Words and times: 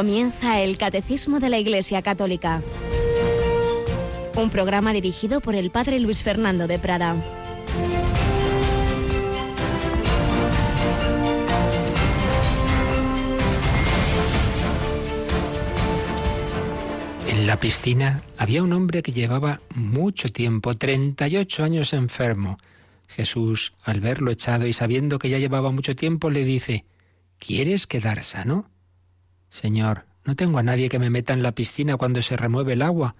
Comienza 0.00 0.62
el 0.62 0.78
Catecismo 0.78 1.40
de 1.40 1.50
la 1.50 1.58
Iglesia 1.58 2.00
Católica. 2.00 2.62
Un 4.34 4.48
programa 4.48 4.94
dirigido 4.94 5.42
por 5.42 5.54
el 5.54 5.70
Padre 5.70 6.00
Luis 6.00 6.22
Fernando 6.22 6.66
de 6.66 6.78
Prada. 6.78 7.16
En 17.28 17.46
la 17.46 17.60
piscina 17.60 18.22
había 18.38 18.62
un 18.62 18.72
hombre 18.72 19.02
que 19.02 19.12
llevaba 19.12 19.60
mucho 19.74 20.32
tiempo, 20.32 20.72
38 20.72 21.62
años 21.62 21.92
enfermo. 21.92 22.56
Jesús, 23.06 23.74
al 23.84 24.00
verlo 24.00 24.30
echado 24.30 24.66
y 24.66 24.72
sabiendo 24.72 25.18
que 25.18 25.28
ya 25.28 25.36
llevaba 25.36 25.70
mucho 25.70 25.94
tiempo, 25.94 26.30
le 26.30 26.44
dice, 26.44 26.86
¿Quieres 27.38 27.86
quedar 27.86 28.22
sano? 28.22 28.70
Señor, 29.50 30.06
no 30.24 30.36
tengo 30.36 30.58
a 30.58 30.62
nadie 30.62 30.88
que 30.88 30.98
me 30.98 31.10
meta 31.10 31.34
en 31.34 31.42
la 31.42 31.52
piscina 31.52 31.96
cuando 31.96 32.22
se 32.22 32.36
remueve 32.36 32.74
el 32.74 32.82
agua. 32.82 33.16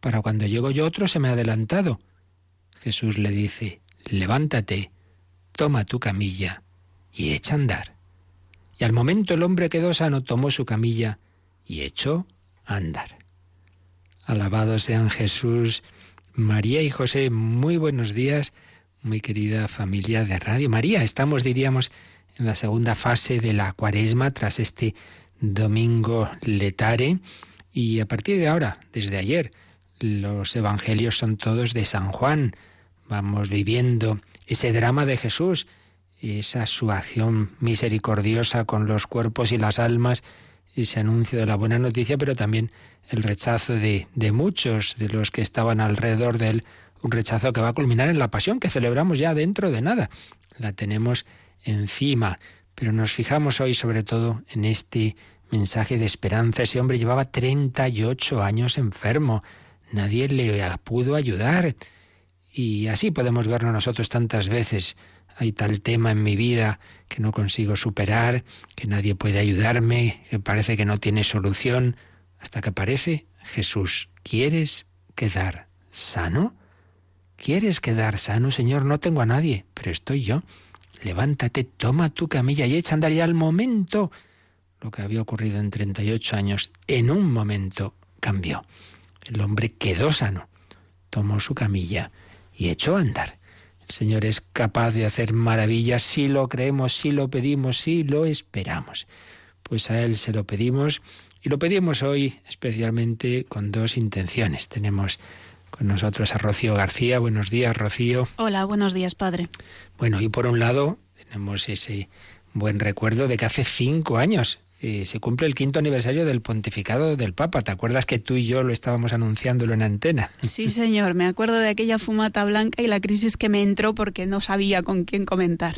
Para 0.00 0.22
cuando 0.22 0.46
llego 0.46 0.70
yo 0.70 0.86
otro 0.86 1.08
se 1.08 1.18
me 1.18 1.28
ha 1.28 1.32
adelantado. 1.32 2.00
Jesús 2.80 3.18
le 3.18 3.30
dice, 3.30 3.80
levántate, 4.04 4.90
toma 5.52 5.84
tu 5.84 6.00
camilla 6.00 6.62
y 7.12 7.32
echa 7.32 7.54
a 7.54 7.56
andar. 7.56 7.94
Y 8.78 8.84
al 8.84 8.92
momento 8.92 9.34
el 9.34 9.42
hombre 9.42 9.68
quedó 9.68 9.92
sano, 9.92 10.22
tomó 10.22 10.50
su 10.50 10.64
camilla 10.64 11.18
y 11.64 11.82
echó 11.82 12.26
a 12.64 12.76
andar. 12.76 13.18
Alabados 14.24 14.84
sean 14.84 15.10
Jesús, 15.10 15.82
María 16.32 16.82
y 16.82 16.90
José. 16.90 17.30
Muy 17.30 17.76
buenos 17.76 18.14
días, 18.14 18.52
muy 19.02 19.20
querida 19.20 19.68
familia 19.68 20.24
de 20.24 20.38
Radio 20.38 20.70
María. 20.70 21.02
Estamos, 21.02 21.42
diríamos, 21.44 21.90
en 22.38 22.46
la 22.46 22.54
segunda 22.54 22.94
fase 22.94 23.40
de 23.40 23.52
la 23.52 23.72
cuaresma 23.72 24.30
tras 24.30 24.58
este 24.58 24.94
domingo 25.42 26.30
letare 26.40 27.18
y 27.72 28.00
a 28.00 28.06
partir 28.06 28.38
de 28.38 28.48
ahora, 28.48 28.78
desde 28.92 29.18
ayer, 29.18 29.50
los 29.98 30.56
evangelios 30.56 31.18
son 31.18 31.36
todos 31.36 31.74
de 31.74 31.84
San 31.84 32.12
Juan. 32.12 32.54
Vamos 33.08 33.50
viviendo 33.50 34.18
ese 34.46 34.72
drama 34.72 35.04
de 35.04 35.16
Jesús, 35.16 35.66
esa 36.20 36.66
su 36.66 36.90
acción 36.90 37.50
misericordiosa 37.60 38.64
con 38.64 38.86
los 38.86 39.06
cuerpos 39.06 39.52
y 39.52 39.58
las 39.58 39.78
almas, 39.78 40.22
ese 40.74 41.00
anuncio 41.00 41.38
de 41.38 41.46
la 41.46 41.56
buena 41.56 41.78
noticia, 41.78 42.16
pero 42.16 42.36
también 42.36 42.70
el 43.10 43.22
rechazo 43.22 43.74
de, 43.74 44.06
de 44.14 44.32
muchos 44.32 44.94
de 44.96 45.08
los 45.08 45.30
que 45.30 45.42
estaban 45.42 45.80
alrededor 45.80 46.38
de 46.38 46.50
él, 46.50 46.64
un 47.02 47.10
rechazo 47.10 47.52
que 47.52 47.60
va 47.60 47.68
a 47.68 47.74
culminar 47.74 48.08
en 48.08 48.18
la 48.18 48.30
pasión 48.30 48.60
que 48.60 48.70
celebramos 48.70 49.18
ya 49.18 49.34
dentro 49.34 49.70
de 49.70 49.82
nada. 49.82 50.08
La 50.58 50.72
tenemos 50.72 51.26
encima. 51.64 52.38
Pero 52.74 52.92
nos 52.92 53.12
fijamos 53.12 53.60
hoy 53.60 53.74
sobre 53.74 54.02
todo 54.02 54.42
en 54.48 54.64
este 54.64 55.16
mensaje 55.52 55.98
de 55.98 56.06
esperanza. 56.06 56.64
Ese 56.64 56.80
hombre 56.80 56.98
llevaba 56.98 57.26
38 57.26 58.42
años 58.42 58.78
enfermo. 58.78 59.44
Nadie 59.92 60.26
le 60.26 60.60
pudo 60.82 61.14
ayudar. 61.14 61.76
Y 62.52 62.88
así 62.88 63.12
podemos 63.12 63.46
verlo 63.46 63.70
nosotros 63.70 64.08
tantas 64.08 64.48
veces. 64.48 64.96
Hay 65.36 65.52
tal 65.52 65.80
tema 65.80 66.10
en 66.10 66.22
mi 66.22 66.34
vida 66.34 66.80
que 67.08 67.20
no 67.20 67.30
consigo 67.32 67.76
superar, 67.76 68.44
que 68.74 68.86
nadie 68.86 69.14
puede 69.14 69.38
ayudarme, 69.38 70.26
que 70.28 70.40
parece 70.40 70.76
que 70.76 70.84
no 70.84 70.98
tiene 70.98 71.22
solución, 71.22 71.96
hasta 72.40 72.60
que 72.60 72.70
aparece 72.70 73.26
Jesús. 73.42 74.08
¿Quieres 74.22 74.88
quedar 75.14 75.68
sano? 75.90 76.54
¿Quieres 77.36 77.80
quedar 77.80 78.18
sano, 78.18 78.50
Señor? 78.50 78.84
No 78.84 79.00
tengo 79.00 79.20
a 79.20 79.26
nadie, 79.26 79.64
pero 79.74 79.90
estoy 79.90 80.22
yo 80.22 80.42
levántate, 81.04 81.64
toma 81.64 82.10
tu 82.10 82.28
camilla 82.28 82.66
y 82.66 82.76
echa 82.76 82.94
a 82.94 82.96
andar. 82.96 83.12
Y 83.12 83.20
al 83.20 83.34
momento, 83.34 84.10
lo 84.82 84.90
que 84.90 85.02
había 85.02 85.22
ocurrido 85.22 85.60
en 85.60 85.70
38 85.70 86.36
años, 86.36 86.70
en 86.86 87.10
un 87.10 87.32
momento 87.32 87.94
cambió. 88.20 88.64
El 89.24 89.40
hombre 89.40 89.72
quedó 89.72 90.12
sano, 90.12 90.48
tomó 91.10 91.40
su 91.40 91.54
camilla 91.54 92.10
y 92.54 92.68
echó 92.68 92.96
a 92.96 93.00
andar. 93.00 93.38
El 93.80 93.94
Señor 93.94 94.24
es 94.24 94.40
capaz 94.40 94.90
de 94.90 95.06
hacer 95.06 95.32
maravillas 95.32 96.02
si 96.02 96.28
lo 96.28 96.48
creemos, 96.48 96.94
si 96.94 97.12
lo 97.12 97.28
pedimos, 97.28 97.78
si 97.78 98.02
lo 98.02 98.24
esperamos. 98.24 99.06
Pues 99.62 99.90
a 99.90 100.02
Él 100.02 100.16
se 100.16 100.32
lo 100.32 100.44
pedimos 100.44 101.02
y 101.42 101.48
lo 101.48 101.58
pedimos 101.58 102.02
hoy 102.02 102.40
especialmente 102.48 103.44
con 103.44 103.72
dos 103.72 103.96
intenciones. 103.96 104.68
Tenemos 104.68 105.18
con 105.70 105.86
nosotros 105.86 106.34
a 106.34 106.38
Rocío 106.38 106.74
García. 106.74 107.18
Buenos 107.18 107.50
días, 107.50 107.76
Rocío. 107.76 108.28
Hola, 108.36 108.64
buenos 108.64 108.92
días, 108.92 109.14
padre. 109.14 109.48
Bueno, 109.98 110.20
y 110.20 110.28
por 110.28 110.46
un 110.46 110.58
lado 110.58 110.98
tenemos 111.16 111.68
ese 111.68 112.08
buen 112.52 112.80
recuerdo 112.80 113.28
de 113.28 113.36
que 113.36 113.46
hace 113.46 113.64
cinco 113.64 114.18
años 114.18 114.60
eh, 114.84 115.06
se 115.06 115.20
cumple 115.20 115.46
el 115.46 115.54
quinto 115.54 115.78
aniversario 115.78 116.24
del 116.24 116.42
pontificado 116.42 117.14
del 117.14 117.34
Papa. 117.34 117.62
¿Te 117.62 117.70
acuerdas 117.70 118.04
que 118.04 118.18
tú 118.18 118.34
y 118.34 118.46
yo 118.46 118.64
lo 118.64 118.72
estábamos 118.72 119.12
anunciándolo 119.12 119.74
en 119.74 119.82
antena? 119.82 120.32
Sí, 120.40 120.68
señor. 120.70 121.14
Me 121.14 121.24
acuerdo 121.26 121.60
de 121.60 121.68
aquella 121.68 122.00
fumata 122.00 122.44
blanca 122.44 122.82
y 122.82 122.88
la 122.88 123.00
crisis 123.00 123.36
que 123.36 123.48
me 123.48 123.62
entró 123.62 123.94
porque 123.94 124.26
no 124.26 124.40
sabía 124.40 124.82
con 124.82 125.04
quién 125.04 125.24
comentar. 125.24 125.76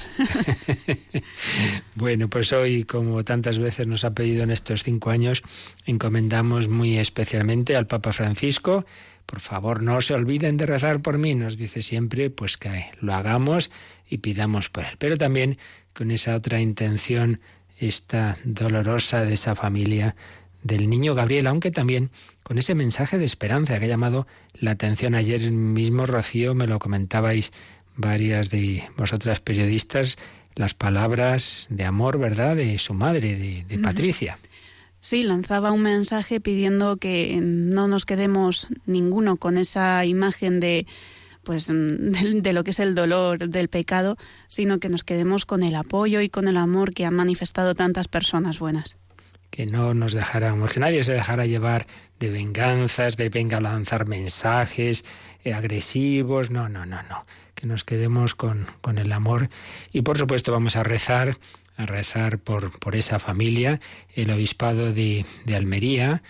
bueno, 1.95 2.31
pues 2.31 2.55
hoy, 2.55 2.85
como 2.85 3.23
tantas 3.25 3.59
veces 3.59 3.87
nos 3.87 4.05
ha 4.05 4.15
pedido 4.15 4.43
en 4.43 4.51
estos 4.51 4.83
cinco 4.83 5.11
años, 5.11 5.43
encomendamos 5.85 6.69
muy 6.69 6.97
especialmente 6.97 7.77
al 7.77 7.87
Papa 7.87 8.13
Francisco 8.13 8.87
por 9.27 9.41
favor, 9.41 9.83
no 9.83 10.01
se 10.03 10.13
olviden 10.13 10.59
de 10.59 10.67
rezar 10.67 11.01
por 11.01 11.17
mí, 11.17 11.35
nos 11.35 11.57
dice 11.57 11.81
siempre, 11.81 12.29
pues 12.29 12.59
que 12.59 12.91
lo 13.01 13.15
hagamos 13.15 13.71
y 14.07 14.19
pidamos 14.19 14.69
por 14.69 14.85
él. 14.85 14.97
Pero 14.99 15.17
también 15.17 15.57
con 15.95 16.11
esa 16.11 16.35
otra 16.37 16.61
intención, 16.61 17.41
esta 17.87 18.37
dolorosa 18.45 19.25
de 19.25 19.35
esa 19.35 19.55
familia 19.55 20.17
del 20.63 20.89
niño 20.89 21.15
Gabriel, 21.15 21.47
aunque 21.47 21.71
también 21.71 22.11
con 22.43 22.59
ese 22.59 22.75
mensaje 22.75 23.19
de 23.19 23.25
esperanza 23.25 23.79
que 23.79 23.85
ha 23.85 23.89
llamado 23.89 24.27
la 24.55 24.73
atención 24.73 25.15
ayer 25.15 25.51
mismo, 25.51 26.07
Rocío, 26.07 26.55
me 26.55 26.67
lo 26.67 26.79
comentabais 26.79 27.53
varias 27.97 28.51
de 28.51 28.85
vosotras 28.97 29.41
periodistas, 29.41 30.17
las 30.57 30.75
palabras 30.75 31.67
de 31.71 31.85
amor, 31.85 32.19
¿verdad?, 32.19 32.57
de 32.57 32.79
su 32.79 32.95
madre, 32.95 33.65
de, 33.69 33.79
Patricia. 33.79 34.39
Sí, 35.01 35.23
lanzaba 35.23 35.73
un 35.73 35.83
mensaje 35.83 36.41
pidiendo 36.41 36.97
que 36.97 37.41
no 37.43 37.89
nos 37.89 38.07
quedemos 38.07 38.69
ninguno 38.87 39.37
con 39.37 39.59
esa 39.59 40.05
imagen 40.05 40.61
de 40.61 40.87
pues 41.45 41.67
de, 41.69 42.53
lo 42.53 42.65
que 42.65 42.71
es 42.71 42.81
el 42.81 42.95
dolor 42.95 43.49
del 43.49 43.69
pecado, 43.69 44.17
sino 44.49 44.79
que 44.79 44.89
nos 44.89 45.05
quedemos 45.05 45.47
con 45.47 45.63
el 45.63 45.75
apoyo 45.77 46.21
y 46.21 46.29
con 46.29 46.49
el 46.49 46.57
amor 46.57 46.93
que 46.93 47.05
han 47.05 47.15
manifestado 47.15 47.75
tantas 47.75 48.09
personas 48.09 48.59
buenas. 48.59 48.97
Que 49.51 49.67
no 49.67 49.95
nos 49.95 50.13
dejáramos, 50.13 50.73
que 50.73 50.81
nadie 50.81 51.05
se 51.05 51.13
dejara 51.13 51.47
llevar 51.47 51.87
de 52.19 52.31
venganzas, 52.31 53.17
de 53.17 53.29
venga 53.29 53.59
a 53.59 53.61
lanzar 53.61 54.07
mensajes 54.07 55.05
eh, 55.45 55.55
agresivos, 55.55 56.51
no, 56.51 56.69
no, 56.69 56.87
no, 56.87 57.03
no. 57.05 57.25
Que 57.55 57.69
nos 57.69 57.85
quedemos 57.85 58.35
con, 58.35 58.67
con 58.81 58.99
el 58.99 59.13
amor. 59.13 59.49
Y 59.93 60.03
por 60.03 60.19
supuesto 60.19 60.51
vamos 60.51 60.75
a 60.75 60.83
rezar 60.83 61.37
a 61.77 61.87
rezar 61.87 62.39
por, 62.39 62.79
por 62.79 62.97
esa 62.97 63.19
familia. 63.19 63.81
El 64.15 64.31
obispado 64.31 64.93
de, 64.93 65.25
de 65.45 65.57
Almería 65.57 66.23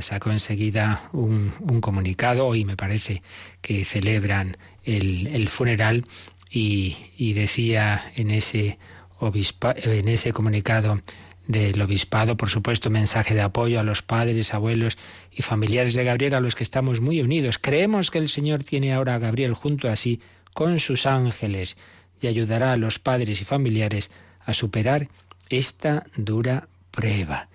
sacó 0.00 0.30
enseguida 0.30 1.08
un, 1.12 1.52
un, 1.60 1.80
comunicado, 1.80 2.46
hoy 2.46 2.64
me 2.64 2.76
parece 2.76 3.22
que 3.62 3.84
celebran 3.84 4.56
el, 4.84 5.48
funeral 5.48 6.04
y, 6.50 7.32
decía 7.34 8.12
en 8.16 8.30
ese, 8.30 8.78
en 9.20 10.08
ese 10.08 10.32
comunicado 10.32 11.00
del 11.46 11.80
obispado, 11.80 12.36
por 12.36 12.50
supuesto, 12.50 12.90
mensaje 12.90 13.34
de 13.34 13.40
apoyo 13.40 13.80
a 13.80 13.82
los 13.82 14.02
padres, 14.02 14.54
abuelos 14.54 14.98
y 15.32 15.42
familiares 15.42 15.94
de 15.94 16.04
Gabriel, 16.04 16.34
a 16.34 16.40
los 16.40 16.54
que 16.54 16.62
estamos 16.62 17.00
muy 17.00 17.20
unidos. 17.20 17.58
Creemos 17.58 18.10
que 18.10 18.18
el 18.18 18.28
Señor 18.28 18.62
tiene 18.62 18.92
ahora 18.92 19.14
a 19.14 19.18
Gabriel 19.18 19.54
junto 19.54 19.88
a 19.88 19.96
sí 19.96 20.20
con 20.54 20.78
sus 20.78 21.06
ángeles 21.06 21.76
y 22.20 22.26
ayudará 22.26 22.72
a 22.72 22.76
los 22.76 22.98
padres 22.98 23.40
y 23.40 23.44
familiares 23.44 24.10
a 24.44 24.54
superar 24.54 25.08
esta 25.48 26.06
dura 26.16 26.68
prueba. 26.90 27.49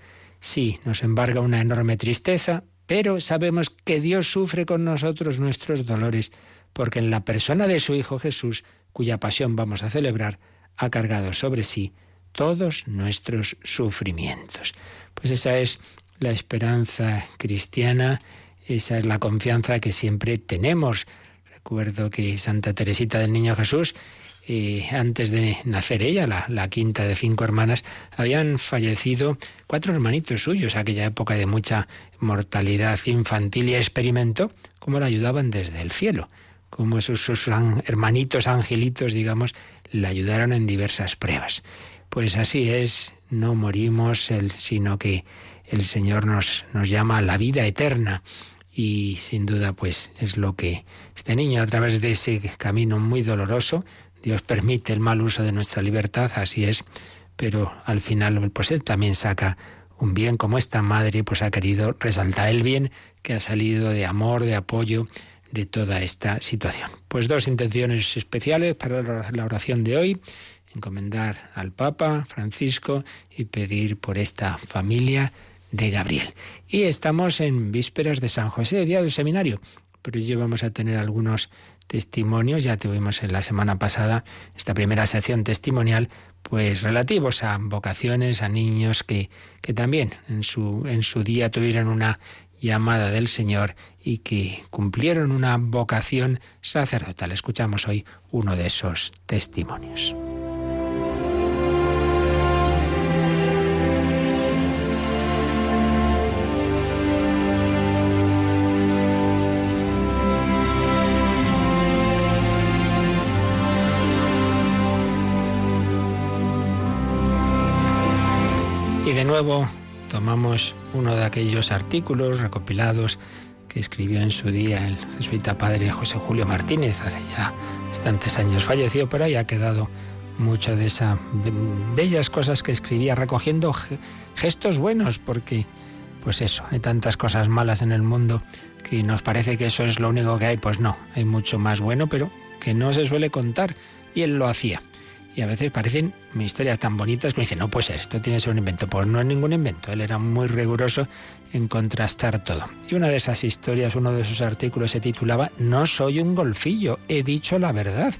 Sí, 0.45 0.79
nos 0.85 1.01
embarga 1.01 1.41
una 1.41 1.59
enorme 1.59 1.97
tristeza, 1.97 2.63
pero 2.85 3.19
sabemos 3.19 3.71
que 3.71 3.99
Dios 3.99 4.31
sufre 4.31 4.67
con 4.67 4.85
nosotros 4.85 5.39
nuestros 5.39 5.87
dolores, 5.87 6.31
porque 6.71 6.99
en 6.99 7.09
la 7.09 7.25
persona 7.25 7.65
de 7.65 7.79
su 7.79 7.95
Hijo 7.95 8.19
Jesús, 8.19 8.63
cuya 8.93 9.19
pasión 9.19 9.55
vamos 9.55 9.81
a 9.81 9.89
celebrar, 9.89 10.37
ha 10.77 10.91
cargado 10.91 11.33
sobre 11.33 11.63
sí 11.63 11.93
todos 12.31 12.87
nuestros 12.87 13.57
sufrimientos. 13.63 14.73
Pues 15.15 15.31
esa 15.31 15.57
es 15.57 15.79
la 16.19 16.29
esperanza 16.29 17.25
cristiana, 17.37 18.19
esa 18.67 18.99
es 18.99 19.05
la 19.05 19.17
confianza 19.17 19.79
que 19.79 19.91
siempre 19.91 20.37
tenemos. 20.37 21.07
Recuerdo 21.55 22.11
que 22.11 22.37
Santa 22.37 22.73
Teresita 22.73 23.17
del 23.17 23.33
Niño 23.33 23.55
Jesús 23.55 23.95
antes 24.91 25.31
de 25.31 25.57
nacer 25.65 26.03
ella, 26.03 26.45
la, 26.47 26.69
quinta 26.69 27.03
de 27.03 27.15
cinco 27.15 27.43
hermanas, 27.43 27.83
habían 28.15 28.59
fallecido 28.59 29.37
cuatro 29.67 29.93
hermanitos 29.93 30.43
suyos, 30.43 30.75
aquella 30.75 31.05
época 31.05 31.33
de 31.33 31.45
mucha 31.45 31.87
mortalidad 32.19 32.99
infantil, 33.05 33.69
y 33.69 33.75
experimentó 33.75 34.51
cómo 34.79 34.99
la 34.99 35.07
ayudaban 35.07 35.49
desde 35.49 35.81
el 35.81 35.91
cielo, 35.91 36.29
cómo 36.69 36.99
esos 36.99 37.21
sus 37.21 37.47
hermanitos 37.47 38.47
angelitos, 38.47 39.13
digamos, 39.13 39.55
la 39.91 40.09
ayudaron 40.09 40.53
en 40.53 40.67
diversas 40.67 41.15
pruebas. 41.15 41.63
Pues 42.09 42.37
así 42.37 42.69
es, 42.69 43.13
no 43.29 43.55
morimos, 43.55 44.31
sino 44.55 44.99
que 44.99 45.25
el 45.65 45.85
Señor 45.85 46.25
nos 46.27 46.65
llama 46.83 47.17
a 47.17 47.21
la 47.21 47.37
vida 47.37 47.65
eterna 47.65 48.21
y 48.75 49.15
sin 49.21 49.45
duda 49.45 49.71
pues 49.71 50.11
es 50.19 50.35
lo 50.35 50.55
que 50.55 50.83
este 51.15 51.35
niño 51.35 51.61
a 51.61 51.65
través 51.65 52.01
de 52.01 52.11
ese 52.11 52.41
camino 52.57 52.99
muy 52.99 53.21
doloroso, 53.21 53.85
Dios 54.25 54.41
permite 54.41 54.91
el 54.91 54.99
mal 54.99 55.21
uso 55.21 55.43
de 55.43 55.51
nuestra 55.51 55.83
libertad, 55.83 56.31
así 56.35 56.65
es, 56.65 56.83
pero 57.35 57.71
al 57.85 58.01
final 58.01 58.49
pues 58.49 58.71
él 58.71 58.83
también 58.83 59.13
saca 59.13 59.55
un 59.99 60.15
bien 60.15 60.35
como 60.35 60.57
esta 60.57 60.81
madre 60.81 61.23
pues 61.23 61.43
ha 61.43 61.51
querido 61.51 61.95
resaltar 61.99 62.49
el 62.49 62.63
bien 62.63 62.89
que 63.21 63.35
ha 63.35 63.39
salido 63.39 63.91
de 63.91 64.07
amor, 64.07 64.43
de 64.43 64.55
apoyo 64.55 65.07
de 65.51 65.67
toda 65.67 66.01
esta 66.01 66.41
situación. 66.41 66.89
Pues 67.07 67.27
dos 67.27 67.47
intenciones 67.47 68.17
especiales 68.17 68.73
para 68.73 69.31
la 69.31 69.45
oración 69.45 69.83
de 69.83 69.95
hoy, 69.95 70.21
encomendar 70.75 71.51
al 71.53 71.71
Papa 71.71 72.25
Francisco 72.27 73.05
y 73.29 73.45
pedir 73.45 73.97
por 73.97 74.17
esta 74.17 74.57
familia 74.57 75.33
de 75.71 75.91
Gabriel. 75.91 76.33
Y 76.67 76.83
estamos 76.83 77.41
en 77.41 77.71
vísperas 77.71 78.21
de 78.21 78.29
San 78.29 78.49
José, 78.49 78.85
día 78.85 79.01
del 79.01 79.11
seminario, 79.11 79.61
pero 80.01 80.19
hoy 80.19 80.35
vamos 80.35 80.63
a 80.63 80.71
tener 80.71 80.97
algunos 80.97 81.49
testimonios, 81.87 82.63
ya 82.63 82.77
tuvimos 82.77 83.23
en 83.23 83.33
la 83.33 83.41
semana 83.41 83.77
pasada 83.79 84.23
esta 84.55 84.73
primera 84.73 85.07
sección 85.07 85.43
testimonial, 85.43 86.09
pues 86.41 86.81
relativos 86.81 87.43
a 87.43 87.57
vocaciones, 87.59 88.41
a 88.41 88.49
niños 88.49 89.03
que, 89.03 89.29
que 89.61 89.73
también 89.73 90.11
en 90.29 90.43
su, 90.43 90.83
en 90.87 91.03
su 91.03 91.23
día 91.23 91.49
tuvieron 91.49 91.87
una 91.87 92.19
llamada 92.59 93.11
del 93.11 93.27
Señor 93.27 93.75
y 94.03 94.19
que 94.19 94.63
cumplieron 94.69 95.31
una 95.31 95.57
vocación 95.57 96.39
sacerdotal. 96.61 97.31
Escuchamos 97.31 97.87
hoy 97.87 98.05
uno 98.31 98.55
de 98.55 98.67
esos 98.67 99.11
testimonios. 99.25 100.15
De 119.25 119.31
nuevo 119.31 119.67
tomamos 120.11 120.75
uno 120.93 121.15
de 121.15 121.25
aquellos 121.25 121.71
artículos 121.71 122.41
recopilados 122.41 123.17
que 123.67 123.79
escribió 123.79 124.21
en 124.21 124.29
su 124.29 124.51
día 124.51 124.85
el 124.85 124.97
jesuita 125.17 125.57
padre 125.57 125.89
José 125.89 126.19
Julio 126.19 126.45
Martínez, 126.45 127.01
hace 127.01 127.21
ya 127.35 127.51
bastantes 127.87 128.37
años 128.37 128.63
falleció, 128.63 129.09
pero 129.09 129.23
ahí 129.23 129.33
ha 129.33 129.47
quedado 129.47 129.89
mucho 130.37 130.75
de 130.75 130.85
esas 130.85 131.17
bellas 131.95 132.29
cosas 132.29 132.61
que 132.61 132.71
escribía, 132.71 133.15
recogiendo 133.15 133.73
gestos 134.35 134.77
buenos, 134.77 135.17
porque, 135.17 135.65
pues 136.23 136.41
eso, 136.41 136.63
hay 136.69 136.79
tantas 136.79 137.17
cosas 137.17 137.49
malas 137.49 137.81
en 137.81 137.91
el 137.91 138.03
mundo 138.03 138.43
que 138.87 139.01
nos 139.01 139.23
parece 139.23 139.57
que 139.57 139.65
eso 139.65 139.85
es 139.85 139.99
lo 139.99 140.09
único 140.09 140.37
que 140.37 140.45
hay. 140.45 140.57
Pues 140.57 140.79
no, 140.79 140.97
hay 141.15 141.25
mucho 141.25 141.57
más 141.57 141.81
bueno, 141.81 142.05
pero 142.05 142.29
que 142.59 142.75
no 142.75 142.93
se 142.93 143.07
suele 143.07 143.31
contar, 143.31 143.75
y 144.13 144.21
él 144.21 144.37
lo 144.37 144.47
hacía 144.47 144.83
y 145.35 145.41
a 145.41 145.45
veces 145.45 145.69
parecen 145.71 146.13
historias 146.39 146.79
tan 146.79 146.95
bonitas 146.95 147.33
que 147.33 147.41
uno 147.41 147.43
dice, 147.43 147.55
no, 147.55 147.69
pues 147.69 147.89
esto 147.89 148.21
tiene 148.21 148.37
que 148.37 148.41
ser 148.41 148.51
un 148.51 148.59
invento. 148.59 148.87
Pues 148.87 149.05
no 149.05 149.19
es 149.19 149.25
ningún 149.25 149.51
invento, 149.51 149.91
él 149.91 150.01
era 150.01 150.17
muy 150.17 150.47
riguroso 150.47 151.07
en 151.51 151.67
contrastar 151.67 152.43
todo. 152.43 152.69
Y 152.89 152.95
una 152.95 153.09
de 153.09 153.17
esas 153.17 153.43
historias, 153.43 153.95
uno 153.95 154.13
de 154.13 154.23
sus 154.23 154.41
artículos 154.41 154.91
se 154.91 155.01
titulaba 155.01 155.51
No 155.57 155.85
soy 155.87 156.19
un 156.19 156.35
golfillo, 156.35 156.99
he 157.07 157.23
dicho 157.23 157.59
la 157.59 157.73
verdad. 157.73 158.13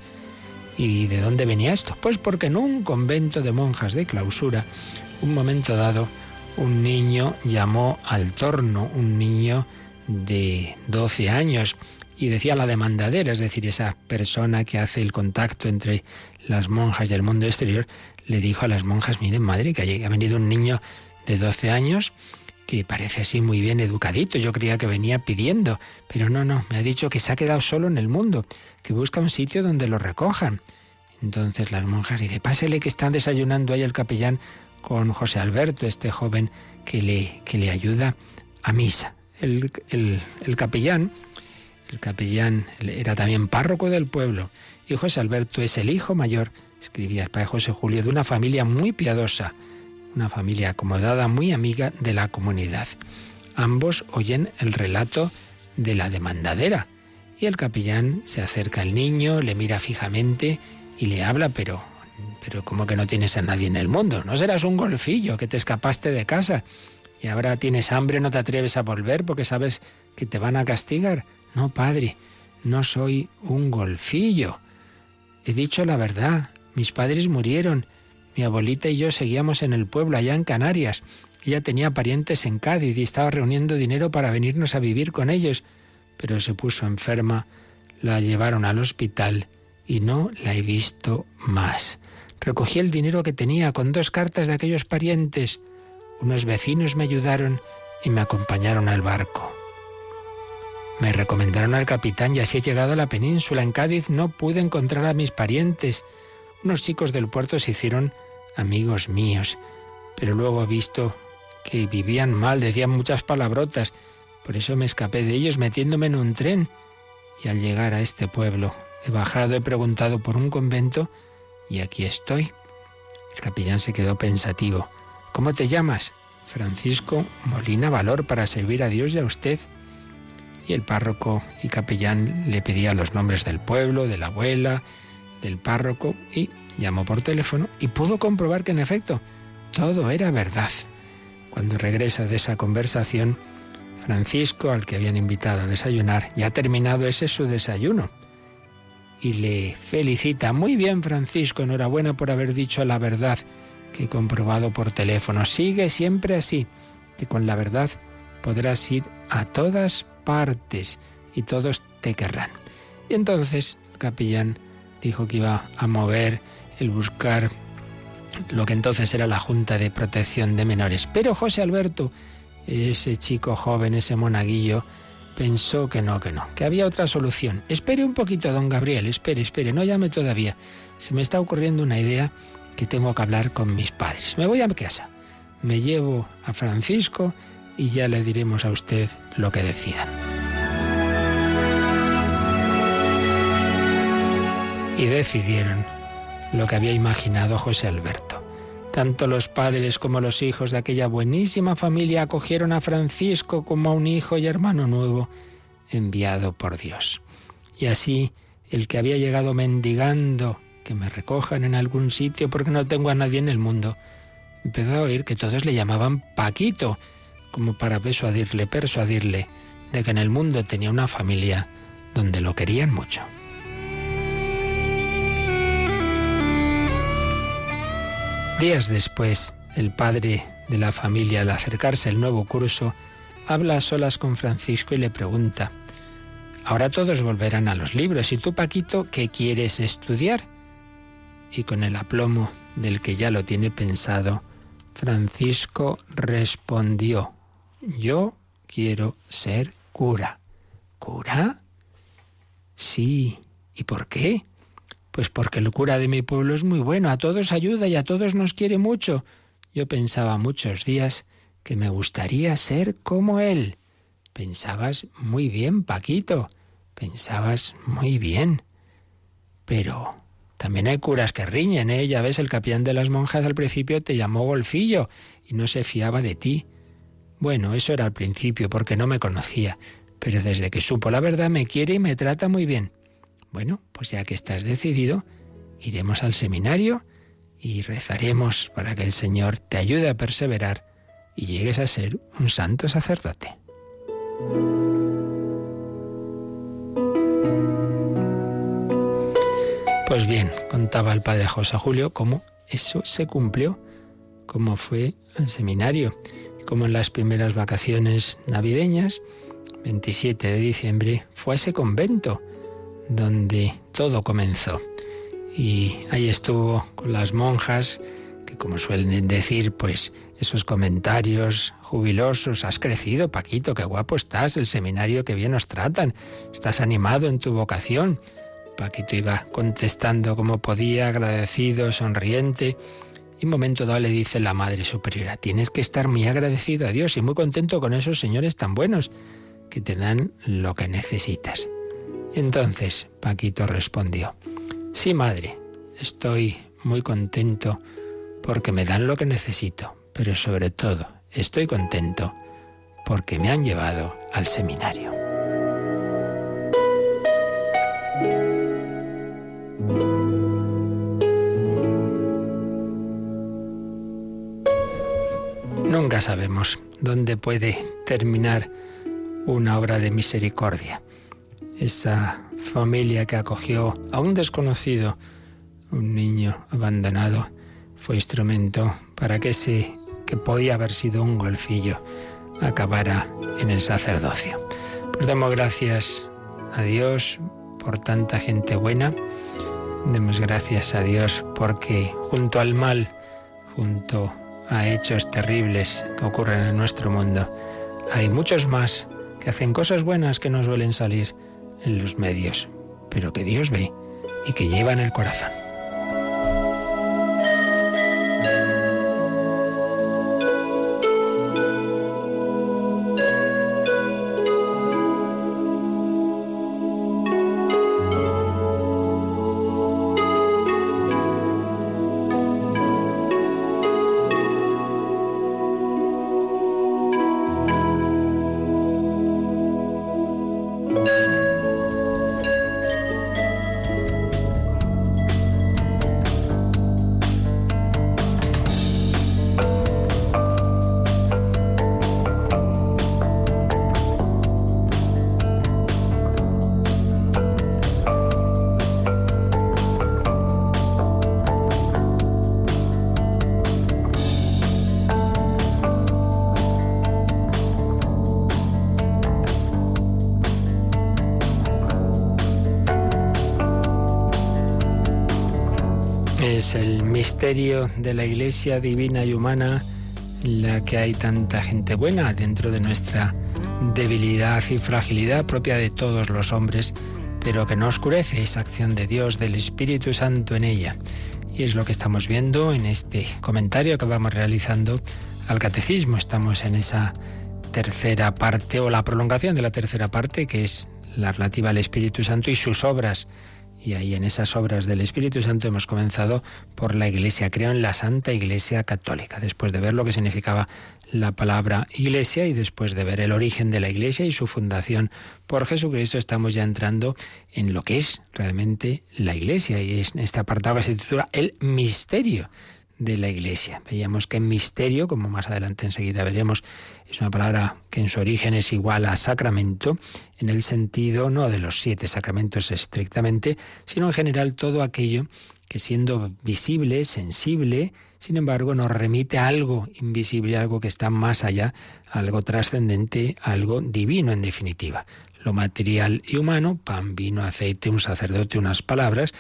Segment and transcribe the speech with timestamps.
[0.78, 1.98] ¿Y de dónde venía esto?
[2.02, 4.66] Pues porque en un convento de monjas de clausura,
[5.22, 6.10] un momento dado,
[6.58, 9.66] un niño llamó al torno, un niño
[10.08, 11.78] de 12 años,
[12.18, 16.04] y decía la demandadera, es decir, esa persona que hace el contacto entre
[16.48, 17.88] las monjas del mundo exterior,
[18.26, 20.82] le dijo a las monjas, miren madre, que ha venido un niño
[21.26, 22.14] de 12 años
[22.66, 24.38] que parece así muy bien educadito.
[24.38, 27.62] Yo creía que venía pidiendo, pero no, no, me ha dicho que se ha quedado
[27.62, 28.46] solo en el mundo,
[28.82, 30.62] que busca un sitio donde lo recojan.
[31.22, 34.40] Entonces las monjas dicen, pásele que están desayunando ahí el capellán
[34.82, 36.52] con José Alberto, este joven
[36.86, 38.16] que le, que le ayuda
[38.64, 39.16] a misa.
[39.40, 41.12] El, el, el capellán,
[41.96, 44.50] el capellán era también párroco del pueblo
[44.86, 46.52] y José Alberto es el hijo mayor,
[46.82, 49.54] escribía el padre José Julio, de una familia muy piadosa,
[50.14, 52.90] una familia acomodada, muy amiga de la comunidad.
[53.56, 55.32] Ambos oyen el relato
[55.78, 56.88] de la demandadera
[57.40, 60.60] y el capellán se acerca al niño, le mira fijamente
[60.98, 61.82] y le habla, pero,
[62.44, 65.48] pero como que no tienes a nadie en el mundo, no serás un golfillo que
[65.48, 66.66] te escapaste de casa
[67.22, 69.82] y ahora tienes hambre, no te atreves a volver porque sabes
[70.18, 71.24] que te van a castigar.
[71.56, 72.18] No, padre,
[72.64, 74.60] no soy un golfillo.
[75.46, 76.50] He dicho la verdad.
[76.76, 77.86] Mis padres murieron.
[78.36, 81.04] Mi abuelita y yo seguíamos en el pueblo, allá en Canarias.
[81.46, 85.64] Ella tenía parientes en Cádiz y estaba reuniendo dinero para venirnos a vivir con ellos.
[86.18, 87.48] Pero se puso enferma,
[88.02, 89.48] la llevaron al hospital
[89.88, 92.00] y no la he visto más.
[92.42, 95.62] Recogí el dinero que tenía con dos cartas de aquellos parientes.
[96.20, 97.62] Unos vecinos me ayudaron
[98.04, 99.55] y me acompañaron al barco.
[101.00, 103.62] Me recomendaron al capitán y así he llegado a la península.
[103.62, 106.06] En Cádiz no pude encontrar a mis parientes.
[106.64, 108.14] Unos chicos del puerto se hicieron
[108.56, 109.58] amigos míos,
[110.16, 111.14] pero luego he visto
[111.66, 113.94] que vivían mal, decían muchas palabrotas.
[114.46, 116.70] Por eso me escapé de ellos metiéndome en un tren.
[117.44, 118.74] Y al llegar a este pueblo,
[119.06, 121.10] he bajado, he preguntado por un convento
[121.70, 122.54] y aquí estoy.
[123.36, 124.88] El capellán se quedó pensativo.
[125.34, 126.14] ¿Cómo te llamas?
[126.48, 129.60] Francisco Molina Valor para servir a Dios y a usted
[130.68, 134.82] y el párroco y capellán le pedía los nombres del pueblo, de la abuela,
[135.42, 139.22] del párroco y llamó por teléfono y pudo comprobar que en efecto
[139.72, 140.70] todo era verdad.
[141.50, 143.38] Cuando regresa de esa conversación,
[144.06, 148.10] Francisco, al que habían invitado a desayunar, ya ha terminado ese su desayuno.
[149.22, 153.40] Y le felicita, muy bien Francisco, enhorabuena por haber dicho la verdad
[153.94, 155.46] que he comprobado por teléfono.
[155.46, 156.68] Sigue siempre así,
[157.18, 157.90] que con la verdad
[158.42, 161.00] podrás ir a todas partes
[161.34, 162.50] y todos te querrán.
[163.08, 164.60] Y entonces el capellán
[165.02, 166.42] dijo que iba a mover
[166.80, 167.50] el buscar
[168.50, 171.08] lo que entonces era la Junta de Protección de Menores.
[171.14, 172.12] Pero José Alberto,
[172.68, 174.84] ese chico joven, ese monaguillo,
[175.38, 177.64] pensó que no, que no, que había otra solución.
[177.70, 180.56] Espere un poquito, don Gabriel, espere, espere, no llame todavía.
[180.98, 182.32] Se me está ocurriendo una idea
[182.76, 184.38] que tengo que hablar con mis padres.
[184.38, 185.10] Me voy a casa.
[185.62, 187.34] me llevo a Francisco
[187.78, 190.08] y ya le diremos a usted lo que decidan.
[194.98, 195.86] Y decidieron
[196.54, 198.42] lo que había imaginado José Alberto.
[198.92, 203.94] Tanto los padres como los hijos de aquella buenísima familia acogieron a Francisco como a
[203.94, 205.28] un hijo y hermano nuevo
[205.90, 207.22] enviado por Dios.
[207.78, 208.32] Y así
[208.70, 213.16] el que había llegado mendigando que me recojan en algún sitio porque no tengo a
[213.16, 213.98] nadie en el mundo,
[214.64, 216.98] empezó a oír que todos le llamaban Paquito,
[217.56, 219.48] como para persuadirle, persuadirle
[219.94, 221.70] de que en el mundo tenía una familia
[222.14, 223.22] donde lo querían mucho.
[228.60, 232.94] Días después, el padre de la familia, al acercarse al nuevo curso,
[233.48, 235.72] habla a solas con Francisco y le pregunta,
[236.66, 238.34] Ahora todos volverán a los libros.
[238.34, 240.42] ¿Y tú, Paquito, qué quieres estudiar?
[241.54, 244.44] Y con el aplomo del que ya lo tiene pensado,
[244.96, 247.35] Francisco respondió,
[247.98, 248.36] yo
[248.68, 250.40] quiero ser cura.
[251.00, 251.62] ¿Cura?
[252.76, 253.40] Sí.
[253.76, 254.46] ¿Y por qué?
[255.12, 258.04] Pues porque el cura de mi pueblo es muy bueno, a todos ayuda y a
[258.04, 259.24] todos nos quiere mucho.
[259.74, 261.26] Yo pensaba muchos días
[261.64, 263.78] que me gustaría ser como él.
[264.34, 266.50] Pensabas muy bien, Paquito,
[266.94, 268.64] pensabas muy bien.
[269.66, 270.16] Pero
[270.58, 272.08] también hay curas que riñen, ¿eh?
[272.08, 275.10] Ya ves, el capellán de las monjas al principio te llamó golfillo
[275.48, 276.66] y no se fiaba de ti.
[277.40, 279.78] Bueno, eso era al principio, porque no me conocía,
[280.20, 282.92] pero desde que supo la verdad me quiere y me trata muy bien.
[283.52, 285.24] Bueno, pues ya que estás decidido,
[285.80, 287.06] iremos al seminario
[287.60, 290.86] y rezaremos para que el Señor te ayude a perseverar
[291.36, 293.58] y llegues a ser un santo sacerdote.
[300.08, 303.80] Pues bien, contaba el padre José Julio cómo eso se cumplió,
[304.46, 306.20] cómo fue al seminario,
[306.66, 309.22] como en las primeras vacaciones navideñas,
[309.84, 312.42] 27 de diciembre, fue a ese convento
[313.10, 314.82] donde todo comenzó.
[315.56, 318.02] Y ahí estuvo con las monjas,
[318.46, 324.66] que como suelen decir, pues esos comentarios jubilosos, has crecido, Paquito, qué guapo estás, el
[324.66, 326.14] seminario que bien nos tratan,
[326.52, 328.20] estás animado en tu vocación.
[328.76, 332.76] Paquito iba contestando como podía, agradecido, sonriente.
[333.40, 336.92] Y un momento dado le dice la Madre Superiora, tienes que estar muy agradecido a
[336.92, 339.12] Dios y muy contento con esos señores tan buenos
[339.70, 341.68] que te dan lo que necesitas.
[342.34, 344.36] Entonces Paquito respondió,
[344.94, 345.58] sí, Madre,
[346.00, 347.80] estoy muy contento
[348.42, 352.34] porque me dan lo que necesito, pero sobre todo estoy contento
[353.06, 355.25] porque me han llevado al seminario.
[366.16, 368.72] Nunca sabemos dónde puede terminar
[369.46, 371.02] una obra de misericordia.
[371.78, 375.18] Esa familia que acogió a un desconocido,
[375.92, 377.50] un niño abandonado,
[377.98, 382.02] fue instrumento para que ese que podía haber sido un golfillo
[382.62, 383.28] acabara
[383.60, 384.70] en el sacerdocio.
[385.12, 386.30] Pues damos gracias
[386.78, 387.42] a Dios
[387.78, 389.14] por tanta gente buena.
[390.14, 393.10] Demos gracias a Dios porque junto al mal,
[393.76, 394.32] junto
[394.70, 397.54] a hechos terribles que ocurren en nuestro mundo,
[398.14, 399.08] hay muchos más
[399.40, 401.36] que hacen cosas buenas que no suelen salir
[401.84, 402.68] en los medios,
[403.10, 403.92] pero que Dios ve
[404.48, 405.65] y que lleva en el corazón.
[467.46, 469.84] Misterio de la Iglesia divina y humana
[470.42, 473.36] la que hay tanta gente buena dentro de nuestra
[473.94, 476.96] debilidad y fragilidad propia de todos los hombres,
[477.42, 480.96] pero que no oscurece esa acción de Dios, del Espíritu Santo en ella.
[481.56, 485.00] Y es lo que estamos viendo en este comentario que vamos realizando
[485.48, 486.18] al catecismo.
[486.18, 487.14] Estamos en esa
[487.72, 492.24] tercera parte o la prolongación de la tercera parte que es la relativa al Espíritu
[492.24, 493.28] Santo y sus obras.
[493.86, 497.52] Y ahí en esas obras del Espíritu Santo hemos comenzado por la Iglesia.
[497.52, 500.68] Creo en la Santa Iglesia Católica, después de ver lo que significaba
[501.12, 505.12] la palabra Iglesia y después de ver el origen de la Iglesia y su fundación
[505.46, 507.16] por Jesucristo, estamos ya entrando
[507.54, 509.80] en lo que es realmente la Iglesia.
[509.84, 512.50] Y este apartado se titula El misterio
[512.98, 513.82] de la Iglesia.
[513.90, 516.64] Veíamos que misterio, como más adelante enseguida veremos,
[517.10, 519.98] es una palabra que en su origen es igual a sacramento,
[520.38, 525.28] en el sentido no de los siete sacramentos estrictamente, sino en general todo aquello
[525.68, 531.44] que siendo visible, sensible, sin embargo nos remite a algo invisible, algo que está más
[531.44, 531.74] allá,
[532.10, 535.06] algo trascendente, algo divino en definitiva.
[535.44, 539.34] Lo material y humano, pan, vino, aceite, un sacerdote, unas palabras,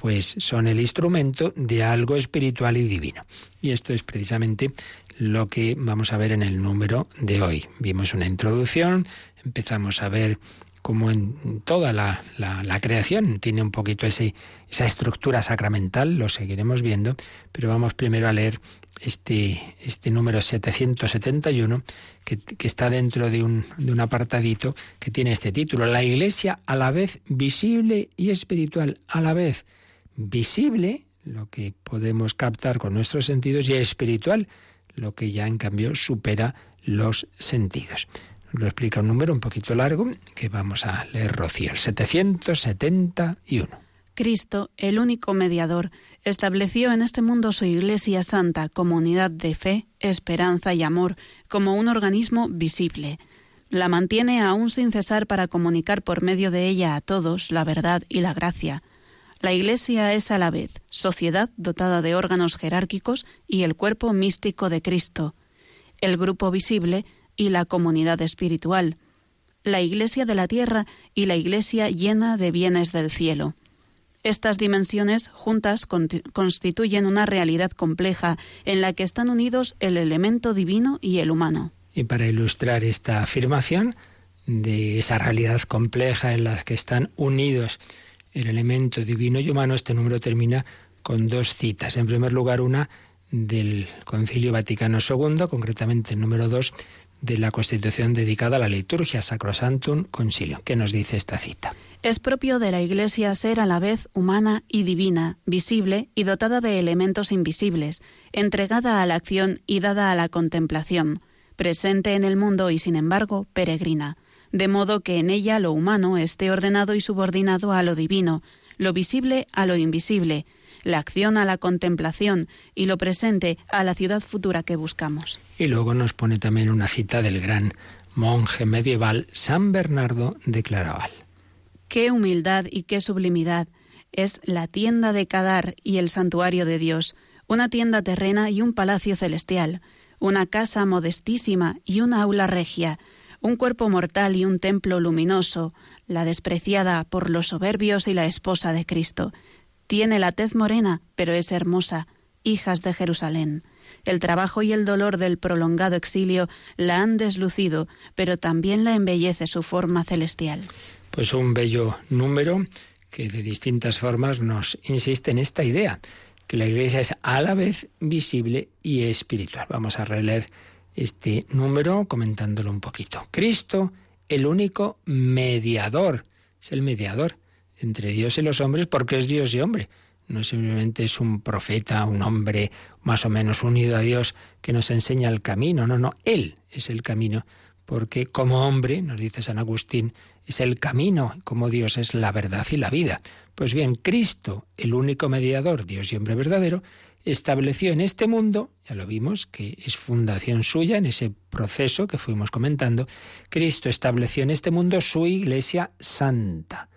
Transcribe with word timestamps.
pues 0.00 0.34
son 0.38 0.66
el 0.66 0.80
instrumento 0.80 1.52
de 1.56 1.84
algo 1.84 2.16
espiritual 2.16 2.78
y 2.78 2.88
divino. 2.88 3.26
Y 3.60 3.70
esto 3.70 3.92
es 3.92 4.02
precisamente 4.02 4.72
lo 5.18 5.48
que 5.48 5.76
vamos 5.78 6.14
a 6.14 6.16
ver 6.16 6.32
en 6.32 6.42
el 6.42 6.62
número 6.62 7.06
de 7.20 7.42
hoy. 7.42 7.66
Vimos 7.78 8.14
una 8.14 8.26
introducción, 8.26 9.06
empezamos 9.44 10.02
a 10.02 10.08
ver 10.08 10.38
cómo 10.80 11.10
en 11.10 11.60
toda 11.60 11.92
la, 11.92 12.22
creación 12.80 13.40
tiene 13.40 13.60
un 13.60 13.70
poquito 13.70 14.06
ese, 14.06 14.34
esa 14.70 14.86
estructura 14.86 15.42
sacramental, 15.42 16.16
lo 16.16 16.30
seguiremos 16.30 16.80
viendo, 16.80 17.14
pero 17.52 17.68
vamos 17.68 17.92
primero 17.92 18.26
a 18.26 18.32
leer 18.32 18.58
este, 19.02 19.60
este 19.84 20.10
número 20.10 20.40
771, 20.40 21.82
que, 22.24 22.38
que 22.38 22.66
está 22.66 22.88
dentro 22.88 23.28
de 23.28 23.42
un, 23.42 23.66
de 23.76 23.92
un 23.92 24.00
apartadito 24.00 24.74
que 24.98 25.10
tiene 25.10 25.32
este 25.32 25.52
título, 25.52 25.84
La 25.84 26.02
Iglesia 26.02 26.60
a 26.64 26.74
la 26.74 26.90
vez 26.90 27.20
visible 27.26 28.08
y 28.16 28.30
espiritual, 28.30 28.96
a 29.06 29.20
la 29.20 29.34
vez 29.34 29.66
visible, 30.28 31.06
lo 31.24 31.48
que 31.48 31.74
podemos 31.84 32.34
captar 32.34 32.78
con 32.78 32.94
nuestros 32.94 33.26
sentidos, 33.26 33.68
y 33.68 33.74
espiritual, 33.74 34.48
lo 34.94 35.14
que 35.14 35.32
ya 35.32 35.46
en 35.46 35.58
cambio 35.58 35.94
supera 35.94 36.54
los 36.82 37.28
sentidos. 37.38 38.08
Lo 38.52 38.66
explica 38.66 39.00
un 39.00 39.08
número 39.08 39.32
un 39.32 39.40
poquito 39.40 39.74
largo 39.74 40.10
que 40.34 40.48
vamos 40.48 40.84
a 40.84 41.04
leer, 41.06 41.32
Rocío, 41.32 41.70
el 41.70 41.78
771. 41.78 43.68
Cristo, 44.14 44.70
el 44.76 44.98
único 44.98 45.34
mediador, 45.34 45.90
estableció 46.24 46.92
en 46.92 47.00
este 47.00 47.22
mundo 47.22 47.52
su 47.52 47.64
Iglesia 47.64 48.22
Santa 48.22 48.68
como 48.68 48.96
unidad 48.96 49.30
de 49.30 49.54
fe, 49.54 49.86
esperanza 50.00 50.74
y 50.74 50.82
amor, 50.82 51.16
como 51.48 51.74
un 51.74 51.88
organismo 51.88 52.48
visible. 52.50 53.18
La 53.70 53.88
mantiene 53.88 54.42
aún 54.42 54.68
sin 54.68 54.90
cesar 54.90 55.26
para 55.28 55.46
comunicar 55.46 56.02
por 56.02 56.22
medio 56.22 56.50
de 56.50 56.68
ella 56.68 56.96
a 56.96 57.00
todos 57.00 57.52
la 57.52 57.62
verdad 57.62 58.02
y 58.08 58.20
la 58.20 58.34
gracia. 58.34 58.82
La 59.40 59.54
Iglesia 59.54 60.12
es 60.12 60.30
a 60.30 60.36
la 60.36 60.50
vez 60.50 60.82
sociedad 60.90 61.48
dotada 61.56 62.02
de 62.02 62.14
órganos 62.14 62.56
jerárquicos 62.58 63.24
y 63.48 63.62
el 63.62 63.74
cuerpo 63.74 64.12
místico 64.12 64.68
de 64.68 64.82
Cristo, 64.82 65.34
el 66.02 66.18
grupo 66.18 66.50
visible 66.50 67.06
y 67.36 67.48
la 67.48 67.64
comunidad 67.64 68.20
espiritual, 68.20 68.98
la 69.64 69.80
Iglesia 69.80 70.26
de 70.26 70.34
la 70.34 70.46
tierra 70.46 70.86
y 71.14 71.24
la 71.24 71.36
Iglesia 71.36 71.88
llena 71.88 72.36
de 72.36 72.50
bienes 72.50 72.92
del 72.92 73.10
cielo. 73.10 73.54
Estas 74.22 74.58
dimensiones 74.58 75.28
juntas 75.28 75.86
constituyen 75.86 77.06
una 77.06 77.24
realidad 77.24 77.70
compleja 77.70 78.36
en 78.66 78.82
la 78.82 78.92
que 78.92 79.04
están 79.04 79.30
unidos 79.30 79.74
el 79.80 79.96
elemento 79.96 80.52
divino 80.52 80.98
y 81.00 81.18
el 81.18 81.30
humano. 81.30 81.72
Y 81.94 82.04
para 82.04 82.26
ilustrar 82.26 82.84
esta 82.84 83.22
afirmación 83.22 83.96
de 84.46 84.98
esa 84.98 85.16
realidad 85.16 85.62
compleja 85.62 86.34
en 86.34 86.44
la 86.44 86.62
que 86.62 86.74
están 86.74 87.10
unidos 87.16 87.80
el 88.32 88.46
elemento 88.46 89.02
divino 89.02 89.40
y 89.40 89.50
humano, 89.50 89.74
este 89.74 89.94
número 89.94 90.20
termina 90.20 90.64
con 91.02 91.28
dos 91.28 91.54
citas. 91.54 91.96
En 91.96 92.06
primer 92.06 92.32
lugar, 92.32 92.60
una 92.60 92.88
del 93.30 93.88
Concilio 94.04 94.52
Vaticano 94.52 94.98
II, 94.98 95.46
concretamente 95.48 96.14
el 96.14 96.20
número 96.20 96.48
dos 96.48 96.72
de 97.20 97.36
la 97.38 97.50
Constitución 97.50 98.14
dedicada 98.14 98.56
a 98.56 98.60
la 98.60 98.68
liturgia, 98.68 99.20
Sacrosantum 99.20 100.04
Concilio. 100.04 100.62
¿Qué 100.64 100.74
nos 100.74 100.90
dice 100.90 101.16
esta 101.16 101.36
cita? 101.36 101.74
Es 102.02 102.18
propio 102.18 102.58
de 102.58 102.70
la 102.70 102.80
Iglesia 102.80 103.34
ser 103.34 103.60
a 103.60 103.66
la 103.66 103.78
vez 103.78 104.08
humana 104.14 104.62
y 104.68 104.84
divina, 104.84 105.36
visible 105.44 106.08
y 106.14 106.24
dotada 106.24 106.60
de 106.60 106.78
elementos 106.78 107.30
invisibles, 107.30 108.00
entregada 108.32 109.02
a 109.02 109.06
la 109.06 109.16
acción 109.16 109.60
y 109.66 109.80
dada 109.80 110.10
a 110.10 110.14
la 110.14 110.30
contemplación, 110.30 111.20
presente 111.56 112.14
en 112.14 112.24
el 112.24 112.36
mundo 112.36 112.70
y 112.70 112.78
sin 112.78 112.96
embargo 112.96 113.46
peregrina 113.52 114.16
de 114.52 114.68
modo 114.68 115.00
que 115.00 115.18
en 115.18 115.30
ella 115.30 115.58
lo 115.58 115.72
humano 115.72 116.18
esté 116.18 116.50
ordenado 116.50 116.94
y 116.94 117.00
subordinado 117.00 117.72
a 117.72 117.82
lo 117.82 117.94
divino, 117.94 118.42
lo 118.78 118.92
visible 118.92 119.46
a 119.52 119.66
lo 119.66 119.76
invisible, 119.76 120.46
la 120.82 120.98
acción 120.98 121.36
a 121.36 121.44
la 121.44 121.58
contemplación 121.58 122.48
y 122.74 122.86
lo 122.86 122.96
presente 122.98 123.58
a 123.68 123.84
la 123.84 123.94
ciudad 123.94 124.20
futura 124.20 124.62
que 124.62 124.76
buscamos. 124.76 125.40
Y 125.58 125.66
luego 125.66 125.94
nos 125.94 126.12
pone 126.12 126.38
también 126.38 126.70
una 126.70 126.88
cita 126.88 127.22
del 127.22 127.40
gran 127.40 127.72
monje 128.14 128.66
medieval 128.66 129.26
San 129.32 129.72
Bernardo 129.72 130.36
de 130.44 130.62
Claraval. 130.62 131.10
Qué 131.88 132.10
humildad 132.10 132.66
y 132.70 132.84
qué 132.84 133.00
sublimidad 133.00 133.68
es 134.12 134.40
la 134.44 134.66
tienda 134.66 135.12
de 135.12 135.26
Cadar 135.26 135.74
y 135.82 135.98
el 135.98 136.10
santuario 136.10 136.64
de 136.64 136.78
Dios, 136.78 137.14
una 137.46 137.68
tienda 137.68 138.02
terrena 138.02 138.50
y 138.50 138.62
un 138.62 138.72
palacio 138.72 139.16
celestial, 139.16 139.80
una 140.18 140.46
casa 140.46 140.84
modestísima 140.86 141.76
y 141.84 142.00
una 142.00 142.22
aula 142.22 142.46
regia, 142.46 142.98
un 143.40 143.56
cuerpo 143.56 143.88
mortal 143.88 144.36
y 144.36 144.44
un 144.44 144.58
templo 144.58 145.00
luminoso, 145.00 145.72
la 146.06 146.24
despreciada 146.24 147.04
por 147.04 147.30
los 147.30 147.48
soberbios 147.48 148.08
y 148.08 148.14
la 148.14 148.26
esposa 148.26 148.72
de 148.72 148.84
Cristo. 148.84 149.32
Tiene 149.86 150.18
la 150.18 150.32
tez 150.32 150.54
morena, 150.54 151.02
pero 151.14 151.32
es 151.32 151.50
hermosa, 151.52 152.06
hijas 152.42 152.82
de 152.82 152.94
Jerusalén. 152.94 153.62
El 154.04 154.20
trabajo 154.20 154.62
y 154.62 154.72
el 154.72 154.84
dolor 154.84 155.16
del 155.16 155.38
prolongado 155.38 155.96
exilio 155.96 156.48
la 156.76 157.00
han 157.00 157.16
deslucido, 157.16 157.88
pero 158.14 158.36
también 158.36 158.84
la 158.84 158.94
embellece 158.94 159.46
su 159.46 159.62
forma 159.62 160.04
celestial. 160.04 160.60
Pues 161.10 161.34
un 161.34 161.54
bello 161.54 161.96
número 162.08 162.64
que 163.10 163.28
de 163.28 163.42
distintas 163.42 163.98
formas 163.98 164.40
nos 164.40 164.78
insiste 164.84 165.32
en 165.32 165.38
esta 165.38 165.64
idea, 165.64 166.00
que 166.46 166.56
la 166.56 166.66
Iglesia 166.66 167.00
es 167.00 167.14
a 167.22 167.40
la 167.42 167.54
vez 167.54 167.88
visible 168.00 168.68
y 168.82 169.02
espiritual. 169.02 169.66
Vamos 169.68 169.98
a 169.98 170.04
releer 170.04 170.46
este 171.00 171.46
número 171.50 172.04
comentándolo 172.06 172.70
un 172.70 172.80
poquito. 172.80 173.26
Cristo, 173.30 173.92
el 174.28 174.46
único 174.46 174.98
mediador, 175.06 176.26
es 176.60 176.72
el 176.72 176.82
mediador 176.82 177.38
entre 177.78 178.10
Dios 178.10 178.36
y 178.36 178.42
los 178.42 178.60
hombres 178.60 178.86
porque 178.86 179.16
es 179.16 179.26
Dios 179.26 179.54
y 179.54 179.60
hombre. 179.60 179.88
No 180.28 180.44
simplemente 180.44 181.02
es 181.02 181.18
un 181.18 181.40
profeta, 181.40 182.04
un 182.04 182.22
hombre 182.22 182.70
más 183.02 183.24
o 183.24 183.30
menos 183.30 183.62
unido 183.62 183.96
a 183.96 184.00
Dios 184.00 184.34
que 184.60 184.74
nos 184.74 184.90
enseña 184.90 185.30
el 185.30 185.40
camino. 185.40 185.86
No, 185.86 185.98
no, 185.98 186.16
Él 186.24 186.56
es 186.70 186.90
el 186.90 187.02
camino 187.02 187.46
porque 187.86 188.26
como 188.26 188.68
hombre, 188.68 189.02
nos 189.02 189.18
dice 189.18 189.42
San 189.42 189.58
Agustín, 189.58 190.12
es 190.46 190.60
el 190.60 190.78
camino, 190.78 191.34
como 191.42 191.70
Dios 191.70 191.98
es 191.98 192.14
la 192.14 192.30
verdad 192.30 192.64
y 192.70 192.76
la 192.76 192.90
vida. 192.90 193.20
Pues 193.56 193.74
bien, 193.74 193.96
Cristo, 193.96 194.66
el 194.76 194.94
único 194.94 195.28
mediador, 195.28 195.86
Dios 195.86 196.12
y 196.12 196.16
hombre 196.16 196.36
verdadero, 196.36 196.84
estableció 197.24 197.92
en 197.92 198.00
este 198.00 198.26
mundo, 198.26 198.70
ya 198.88 198.94
lo 198.94 199.06
vimos, 199.06 199.46
que 199.46 199.76
es 199.84 199.96
fundación 199.96 200.64
suya 200.64 200.96
en 200.96 201.06
ese 201.06 201.32
proceso 201.50 202.06
que 202.06 202.18
fuimos 202.18 202.50
comentando, 202.50 203.06
Cristo 203.48 203.88
estableció 203.88 204.42
en 204.42 204.50
este 204.50 204.70
mundo 204.70 205.00
su 205.00 205.26
iglesia 205.26 205.90
santa. 205.98 206.88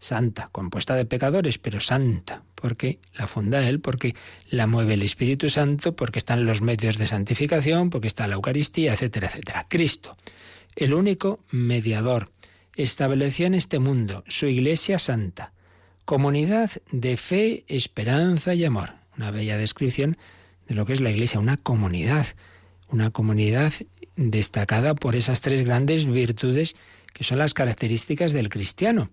Santa, 0.00 0.48
compuesta 0.52 0.94
de 0.94 1.06
pecadores, 1.06 1.58
pero 1.58 1.80
santa, 1.80 2.44
porque 2.54 3.00
la 3.14 3.26
funda 3.26 3.68
Él, 3.68 3.80
porque 3.80 4.14
la 4.48 4.68
mueve 4.68 4.94
el 4.94 5.02
Espíritu 5.02 5.50
Santo, 5.50 5.96
porque 5.96 6.20
están 6.20 6.46
los 6.46 6.62
medios 6.62 6.98
de 6.98 7.06
santificación, 7.06 7.90
porque 7.90 8.06
está 8.06 8.28
la 8.28 8.36
Eucaristía, 8.36 8.92
etcétera, 8.92 9.26
etcétera. 9.26 9.66
Cristo, 9.68 10.16
el 10.76 10.94
único 10.94 11.40
mediador, 11.50 12.30
estableció 12.76 13.46
en 13.46 13.54
este 13.54 13.80
mundo 13.80 14.22
su 14.28 14.46
iglesia 14.46 15.00
santa, 15.00 15.52
comunidad 16.04 16.70
de 16.92 17.16
fe, 17.16 17.64
esperanza 17.66 18.54
y 18.54 18.64
amor 18.64 18.97
una 19.18 19.30
bella 19.30 19.58
descripción 19.58 20.16
de 20.66 20.74
lo 20.74 20.86
que 20.86 20.94
es 20.94 21.00
la 21.00 21.10
Iglesia, 21.10 21.40
una 21.40 21.56
comunidad, 21.58 22.26
una 22.88 23.10
comunidad 23.10 23.72
destacada 24.16 24.94
por 24.94 25.16
esas 25.16 25.40
tres 25.40 25.62
grandes 25.62 26.06
virtudes 26.06 26.76
que 27.12 27.24
son 27.24 27.38
las 27.38 27.52
características 27.52 28.32
del 28.32 28.48
cristiano. 28.48 29.10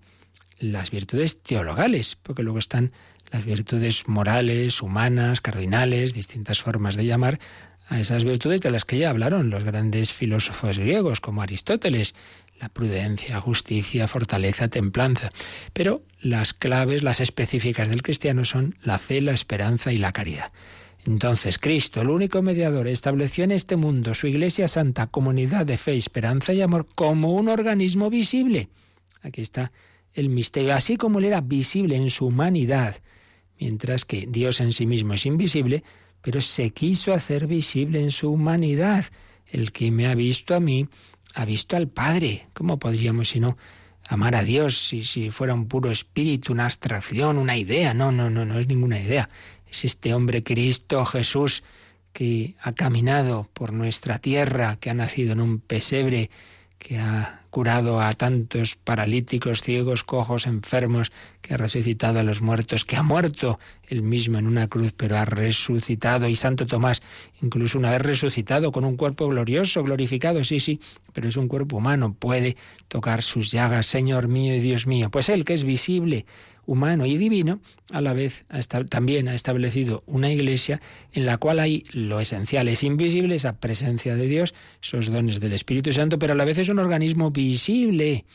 Las 0.60 0.92
virtudes 0.92 1.42
teologales, 1.42 2.18
porque 2.22 2.44
luego 2.44 2.60
están 2.60 2.92
las 3.32 3.44
virtudes 3.44 4.08
morales, 4.08 4.82
humanas, 4.82 5.42
cardinales, 5.42 6.14
distintas 6.14 6.62
formas 6.62 6.96
de 6.96 7.06
llamar 7.06 7.40
a 7.88 8.00
esas 8.00 8.24
virtudes 8.26 8.62
de 8.62 8.72
las 8.72 8.86
que 8.86 8.98
ya 8.98 9.10
hablaron 9.10 9.50
los 9.50 9.64
grandes 9.64 10.14
filósofos 10.14 10.80
griegos 10.80 11.20
como 11.20 11.42
Aristóteles, 11.42 12.16
la 12.60 12.70
prudencia, 12.70 13.40
justicia, 13.40 14.08
fortaleza, 14.08 14.68
templanza. 14.68 15.30
Pero 15.74 16.04
las 16.20 16.54
claves, 16.54 17.04
las 17.04 17.20
específicas 17.20 17.90
del 17.90 18.02
cristiano 18.02 18.46
son 18.46 18.76
la 18.82 18.98
fe, 18.98 19.22
la 19.22 19.34
esperanza 19.34 19.92
y 19.92 19.98
la 19.98 20.14
caridad. 20.14 20.52
Entonces 21.06 21.60
Cristo, 21.60 22.02
el 22.02 22.10
único 22.10 22.42
mediador, 22.42 22.88
estableció 22.88 23.44
en 23.44 23.52
este 23.52 23.76
mundo 23.76 24.16
su 24.16 24.28
Iglesia 24.28 24.68
Santa, 24.68 25.08
comunidad 25.08 25.66
de 25.66 25.78
fe, 25.78 25.96
esperanza 25.96 26.54
y 26.54 26.62
amor, 26.62 26.88
como 26.96 27.34
un 27.34 27.48
organismo 27.48 28.10
visible. 28.10 28.70
Aquí 29.22 29.42
está 29.42 29.72
el 30.14 30.30
misterio, 30.30 30.74
así 30.74 30.98
como 30.98 31.20
él 31.20 31.26
era 31.26 31.42
visible 31.42 31.96
en 31.96 32.10
su 32.10 32.28
humanidad, 32.28 32.96
mientras 33.60 34.06
que 34.06 34.26
Dios 34.28 34.60
en 34.62 34.74
sí 34.74 34.88
mismo 34.88 35.14
es 35.14 35.26
invisible, 35.26 35.84
pero 36.22 36.42
se 36.42 36.72
quiso 36.72 37.14
hacer 37.14 37.46
visible 37.46 38.00
en 38.02 38.12
su 38.12 38.32
humanidad. 38.32 39.06
El 39.46 39.72
que 39.72 39.92
me 39.92 40.08
ha 40.08 40.16
visto 40.16 40.56
a 40.56 40.60
mí, 40.60 40.88
ha 41.36 41.46
visto 41.46 41.76
al 41.76 41.88
Padre. 41.88 42.48
¿Cómo 42.54 42.80
podríamos, 42.80 43.30
si 43.30 43.40
no, 43.40 43.58
amar 44.08 44.36
a 44.36 44.44
Dios 44.44 44.78
si, 44.88 45.04
si 45.04 45.30
fuera 45.30 45.54
un 45.54 45.68
puro 45.68 45.92
espíritu, 45.92 46.54
una 46.54 46.66
abstracción, 46.66 47.38
una 47.38 47.58
idea? 47.58 47.94
No, 47.94 48.12
no, 48.12 48.30
no, 48.30 48.46
no 48.46 48.58
es 48.58 48.68
ninguna 48.68 49.00
idea. 49.00 49.30
Es 49.70 49.86
este 49.86 50.14
hombre 50.14 50.44
Cristo 50.44 51.06
Jesús 51.06 51.64
que 52.14 52.56
ha 52.62 52.72
caminado 52.72 53.50
por 53.54 53.74
nuestra 53.74 54.20
tierra, 54.20 54.78
que 54.78 54.90
ha 54.90 54.94
nacido 54.94 55.34
en 55.34 55.42
un 55.42 55.60
pesebre, 55.60 56.30
que 56.86 57.00
ha 57.00 57.42
curado 57.50 58.00
a 58.00 58.14
tantos 58.14 58.76
paralíticos, 58.76 59.64
ciegos, 59.64 60.04
cojos, 60.04 60.46
enfermos, 60.46 61.12
que 61.42 61.56
ha 61.56 61.58
resucitado 61.58 62.20
a 62.20 62.24
los 62.24 62.42
muertos, 62.42 62.86
que 62.86 62.96
ha 62.96 63.02
muerto 63.02 63.60
él 63.88 64.04
mismo 64.04 64.38
en 64.38 64.46
una 64.46 64.68
cruz, 64.68 64.94
pero 64.96 65.18
ha 65.18 65.26
resucitado. 65.26 66.28
Y 66.28 66.36
Santo 66.36 66.68
Tomás, 66.68 67.02
incluso 67.42 67.80
una 67.80 67.90
vez 67.90 68.04
resucitado 68.04 68.72
con 68.72 68.86
un 68.86 68.98
cuerpo 68.98 69.28
glorioso, 69.28 69.84
glorificado, 69.84 70.44
sí, 70.44 70.60
sí, 70.60 70.80
pero 71.12 71.28
es 71.28 71.38
un 71.38 71.48
cuerpo 71.48 71.78
humano, 71.78 72.14
puede 72.14 72.56
tocar 72.88 73.24
sus 73.24 73.52
llagas, 73.52 73.88
Señor 73.88 74.28
mío 74.28 74.54
y 74.54 74.60
Dios 74.60 74.86
mío. 74.86 75.10
Pues 75.10 75.30
Él, 75.30 75.44
que 75.44 75.54
es 75.54 75.64
visible, 75.64 76.28
humano 76.66 77.06
y 77.06 77.18
divino, 77.18 77.60
a 77.92 78.02
la 78.02 78.14
vez 78.14 78.46
también 78.90 79.28
ha 79.28 79.34
establecido 79.34 80.04
una 80.06 80.32
iglesia 80.32 80.82
en 81.14 81.26
la 81.26 81.38
cual 81.38 81.60
hay 81.60 81.84
lo 81.92 82.20
esencial, 82.20 82.68
es 82.68 82.84
invisible, 82.84 83.36
esa 83.36 83.60
presencia 83.60 84.16
de 84.16 84.28
Dios, 84.28 84.54
esos 84.82 85.12
dones 85.12 85.40
del 85.40 85.54
Espíritu 85.54 85.92
Santo, 85.94 86.20
pero 86.20 86.34
a 86.34 86.36
la 86.36 86.46
vez 86.46 86.58
es 86.58 86.70
un 86.70 86.80
organismo 86.80 87.32
visible. 87.32 88.26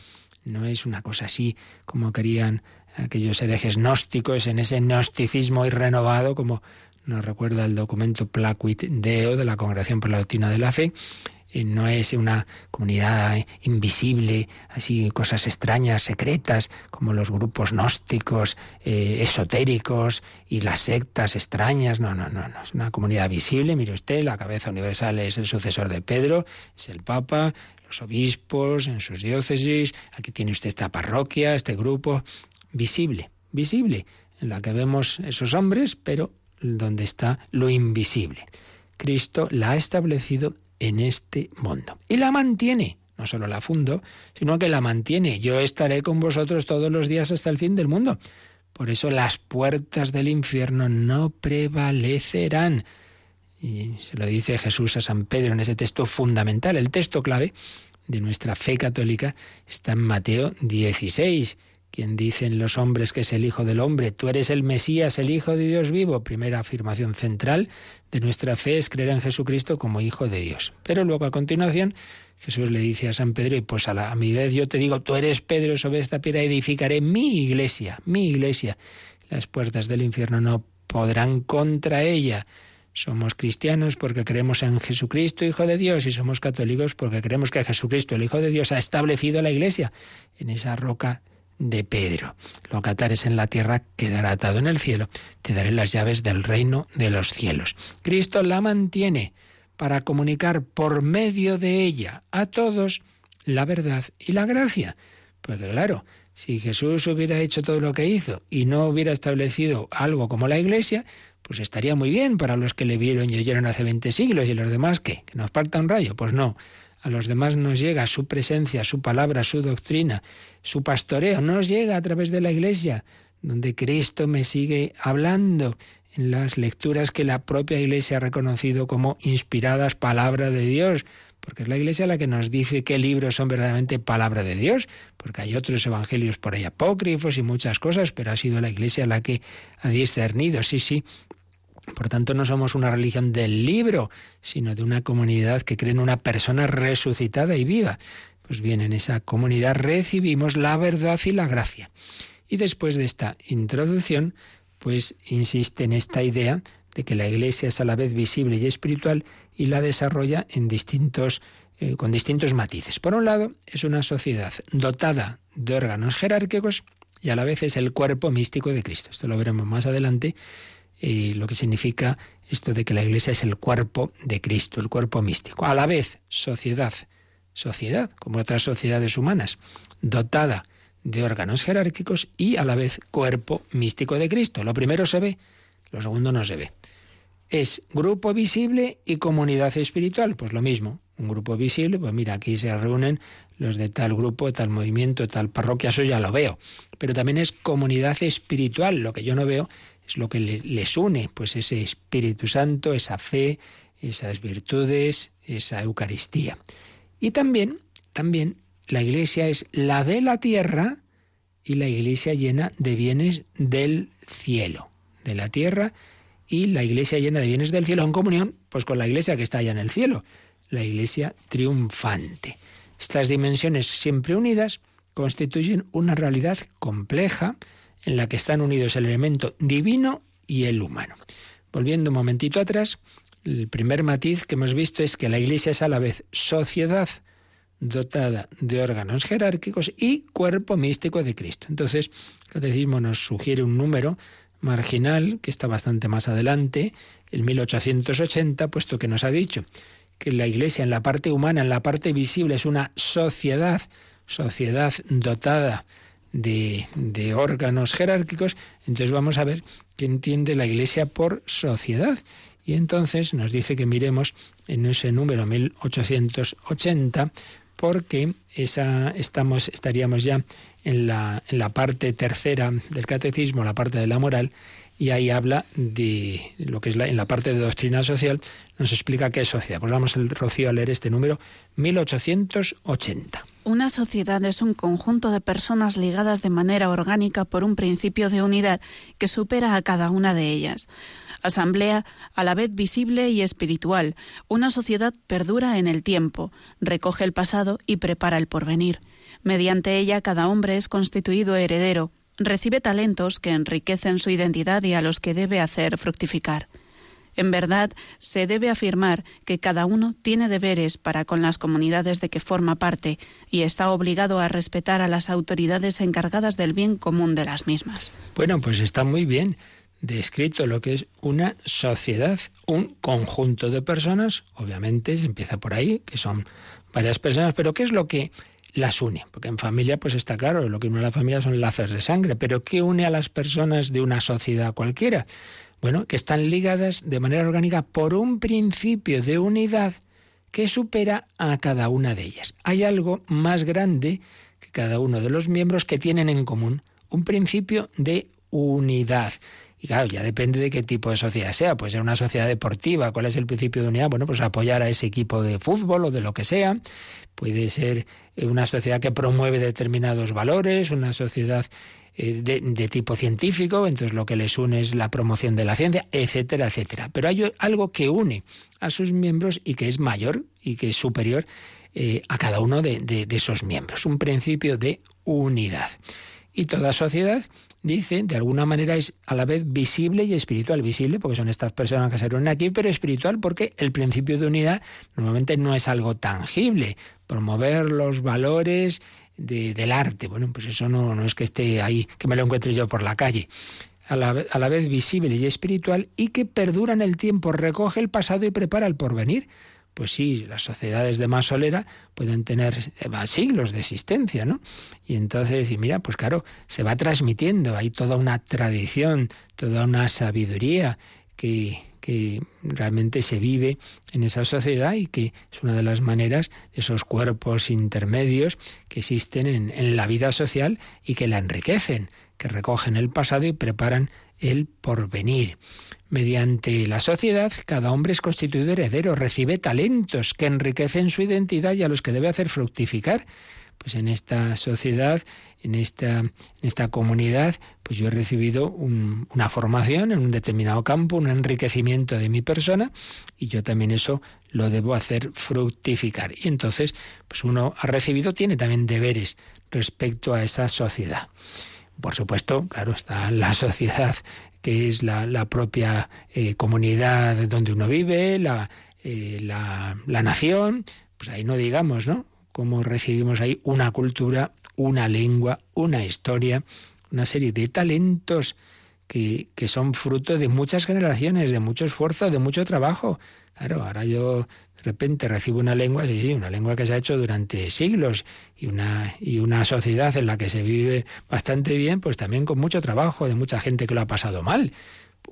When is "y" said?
20.48-20.60, 42.08-42.16, 53.60-53.92, 73.56-73.60, 86.06-86.10, 104.18-104.32, 108.50-108.64, 113.30-113.36, 114.48-114.54, 137.38-137.42, 147.56-147.64, 151.24-151.32, 152.48-152.56, 158.56-158.66, 159.56-159.66, 167.20-167.30, 182.36-182.56, 189.04-189.16, 207.20-207.30, 211.62-211.74, 216.48-216.66, 230.46-230.64, 239.96-240.26, 262.64-262.74, 274.98-275.10, 293.30-293.42, 297.86-297.98, 304.82-304.94, 313.50-313.62, 349.78-349.86, 369.64-369.72, 370.60-370.76, 376.52-376.66, 380.24-380.34, 395.36-395.46, 396.16-396.28, 398.44-398.50, 405.06-405.16, 405.70-405.78, 414.94-415.06, 421.04-421.14, 423.46-423.52, 431.74-431.84, 443.38-443.48, 446.36-446.48, 478.56-478.66, 479.20-479.40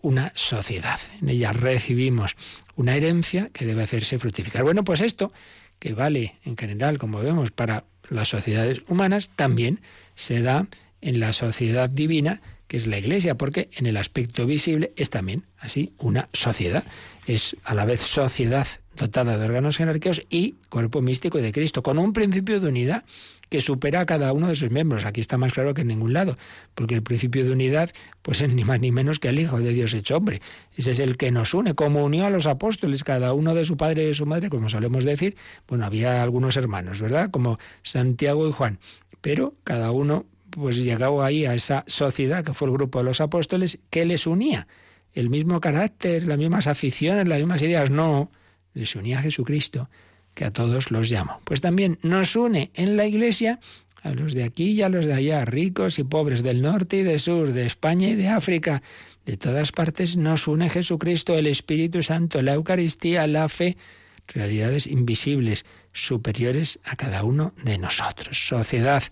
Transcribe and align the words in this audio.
Una 0.02 0.32
sociedad. 0.34 1.00
En 1.22 1.30
ella 1.30 1.52
recibimos 1.52 2.36
una 2.76 2.94
herencia 2.96 3.48
que 3.52 3.64
debe 3.64 3.84
hacerse 3.84 4.18
fructificar. 4.18 4.62
Bueno, 4.62 4.84
pues 4.84 5.00
esto, 5.00 5.32
que 5.78 5.94
vale 5.94 6.36
en 6.44 6.56
general, 6.56 6.98
como 6.98 7.20
vemos, 7.20 7.50
para 7.50 7.84
las 8.10 8.28
sociedades 8.28 8.82
humanas, 8.88 9.30
también 9.34 9.80
se 10.14 10.42
da 10.42 10.66
en 11.00 11.20
la 11.20 11.32
sociedad 11.32 11.88
divina, 11.88 12.40
que 12.66 12.76
es 12.76 12.86
la 12.86 12.98
Iglesia, 12.98 13.36
porque 13.36 13.68
en 13.72 13.86
el 13.86 13.96
aspecto 13.96 14.46
visible 14.46 14.92
es 14.96 15.10
también 15.10 15.44
así 15.58 15.92
una 15.98 16.28
sociedad. 16.32 16.84
Es 17.26 17.56
a 17.64 17.74
la 17.74 17.84
vez 17.84 18.00
sociedad 18.00 18.66
dotada 18.96 19.38
de 19.38 19.44
órganos 19.44 19.76
jerárquicos 19.76 20.22
y 20.28 20.56
cuerpo 20.68 21.00
místico 21.00 21.38
de 21.38 21.52
Cristo, 21.52 21.82
con 21.82 21.98
un 21.98 22.12
principio 22.12 22.60
de 22.60 22.68
unidad. 22.68 23.04
Que 23.48 23.60
supera 23.60 24.00
a 24.00 24.06
cada 24.06 24.32
uno 24.32 24.48
de 24.48 24.54
sus 24.54 24.70
miembros. 24.70 25.04
Aquí 25.04 25.20
está 25.20 25.38
más 25.38 25.52
claro 25.52 25.74
que 25.74 25.82
en 25.82 25.88
ningún 25.88 26.12
lado, 26.12 26.36
porque 26.74 26.94
el 26.94 27.02
principio 27.02 27.44
de 27.44 27.52
unidad 27.52 27.90
pues 28.22 28.40
es 28.40 28.54
ni 28.54 28.64
más 28.64 28.80
ni 28.80 28.92
menos 28.92 29.18
que 29.18 29.28
el 29.28 29.38
Hijo 29.38 29.58
de 29.58 29.72
Dios 29.72 29.94
hecho 29.94 30.16
hombre. 30.16 30.40
Ese 30.76 30.90
es 30.90 30.98
el 30.98 31.16
que 31.16 31.30
nos 31.30 31.54
une, 31.54 31.74
como 31.74 32.04
unió 32.04 32.26
a 32.26 32.30
los 32.30 32.46
apóstoles, 32.46 33.04
cada 33.04 33.32
uno 33.32 33.54
de 33.54 33.64
su 33.64 33.76
padre 33.76 34.04
y 34.04 34.06
de 34.06 34.14
su 34.14 34.26
madre, 34.26 34.50
como 34.50 34.68
solemos 34.68 35.04
decir. 35.04 35.36
Bueno, 35.66 35.86
había 35.86 36.22
algunos 36.22 36.56
hermanos, 36.56 37.00
¿verdad? 37.00 37.30
Como 37.30 37.58
Santiago 37.82 38.48
y 38.48 38.52
Juan, 38.52 38.78
pero 39.20 39.54
cada 39.64 39.90
uno 39.90 40.26
pues 40.50 40.76
llegaba 40.76 41.26
ahí 41.26 41.44
a 41.44 41.54
esa 41.54 41.84
sociedad 41.86 42.44
que 42.44 42.52
fue 42.52 42.68
el 42.68 42.74
grupo 42.74 42.98
de 42.98 43.04
los 43.04 43.20
apóstoles 43.20 43.78
que 43.90 44.04
les 44.04 44.26
unía. 44.26 44.66
El 45.12 45.30
mismo 45.30 45.60
carácter, 45.60 46.26
las 46.26 46.38
mismas 46.38 46.66
aficiones, 46.66 47.28
las 47.28 47.38
mismas 47.38 47.62
ideas, 47.62 47.90
no, 47.90 48.30
les 48.74 48.94
unía 48.94 49.18
a 49.18 49.22
Jesucristo 49.22 49.88
que 50.38 50.44
a 50.44 50.52
todos 50.52 50.92
los 50.92 51.10
llamo. 51.10 51.40
Pues 51.42 51.60
también 51.60 51.98
nos 52.02 52.36
une 52.36 52.70
en 52.74 52.96
la 52.96 53.06
Iglesia 53.06 53.58
a 54.04 54.10
los 54.10 54.34
de 54.34 54.44
aquí 54.44 54.70
y 54.70 54.82
a 54.82 54.88
los 54.88 55.04
de 55.04 55.14
allá, 55.14 55.44
ricos 55.44 55.98
y 55.98 56.04
pobres 56.04 56.44
del 56.44 56.62
norte 56.62 56.98
y 56.98 57.02
del 57.02 57.18
sur, 57.18 57.52
de 57.52 57.66
España 57.66 58.08
y 58.08 58.14
de 58.14 58.28
África. 58.28 58.80
De 59.26 59.36
todas 59.36 59.72
partes 59.72 60.16
nos 60.16 60.46
une 60.46 60.70
Jesucristo, 60.70 61.36
el 61.36 61.48
Espíritu 61.48 62.04
Santo, 62.04 62.40
la 62.40 62.54
Eucaristía, 62.54 63.26
la 63.26 63.48
fe, 63.48 63.76
realidades 64.28 64.86
invisibles, 64.86 65.66
superiores 65.92 66.78
a 66.84 66.94
cada 66.94 67.24
uno 67.24 67.52
de 67.64 67.76
nosotros. 67.78 68.46
Sociedad 68.46 69.02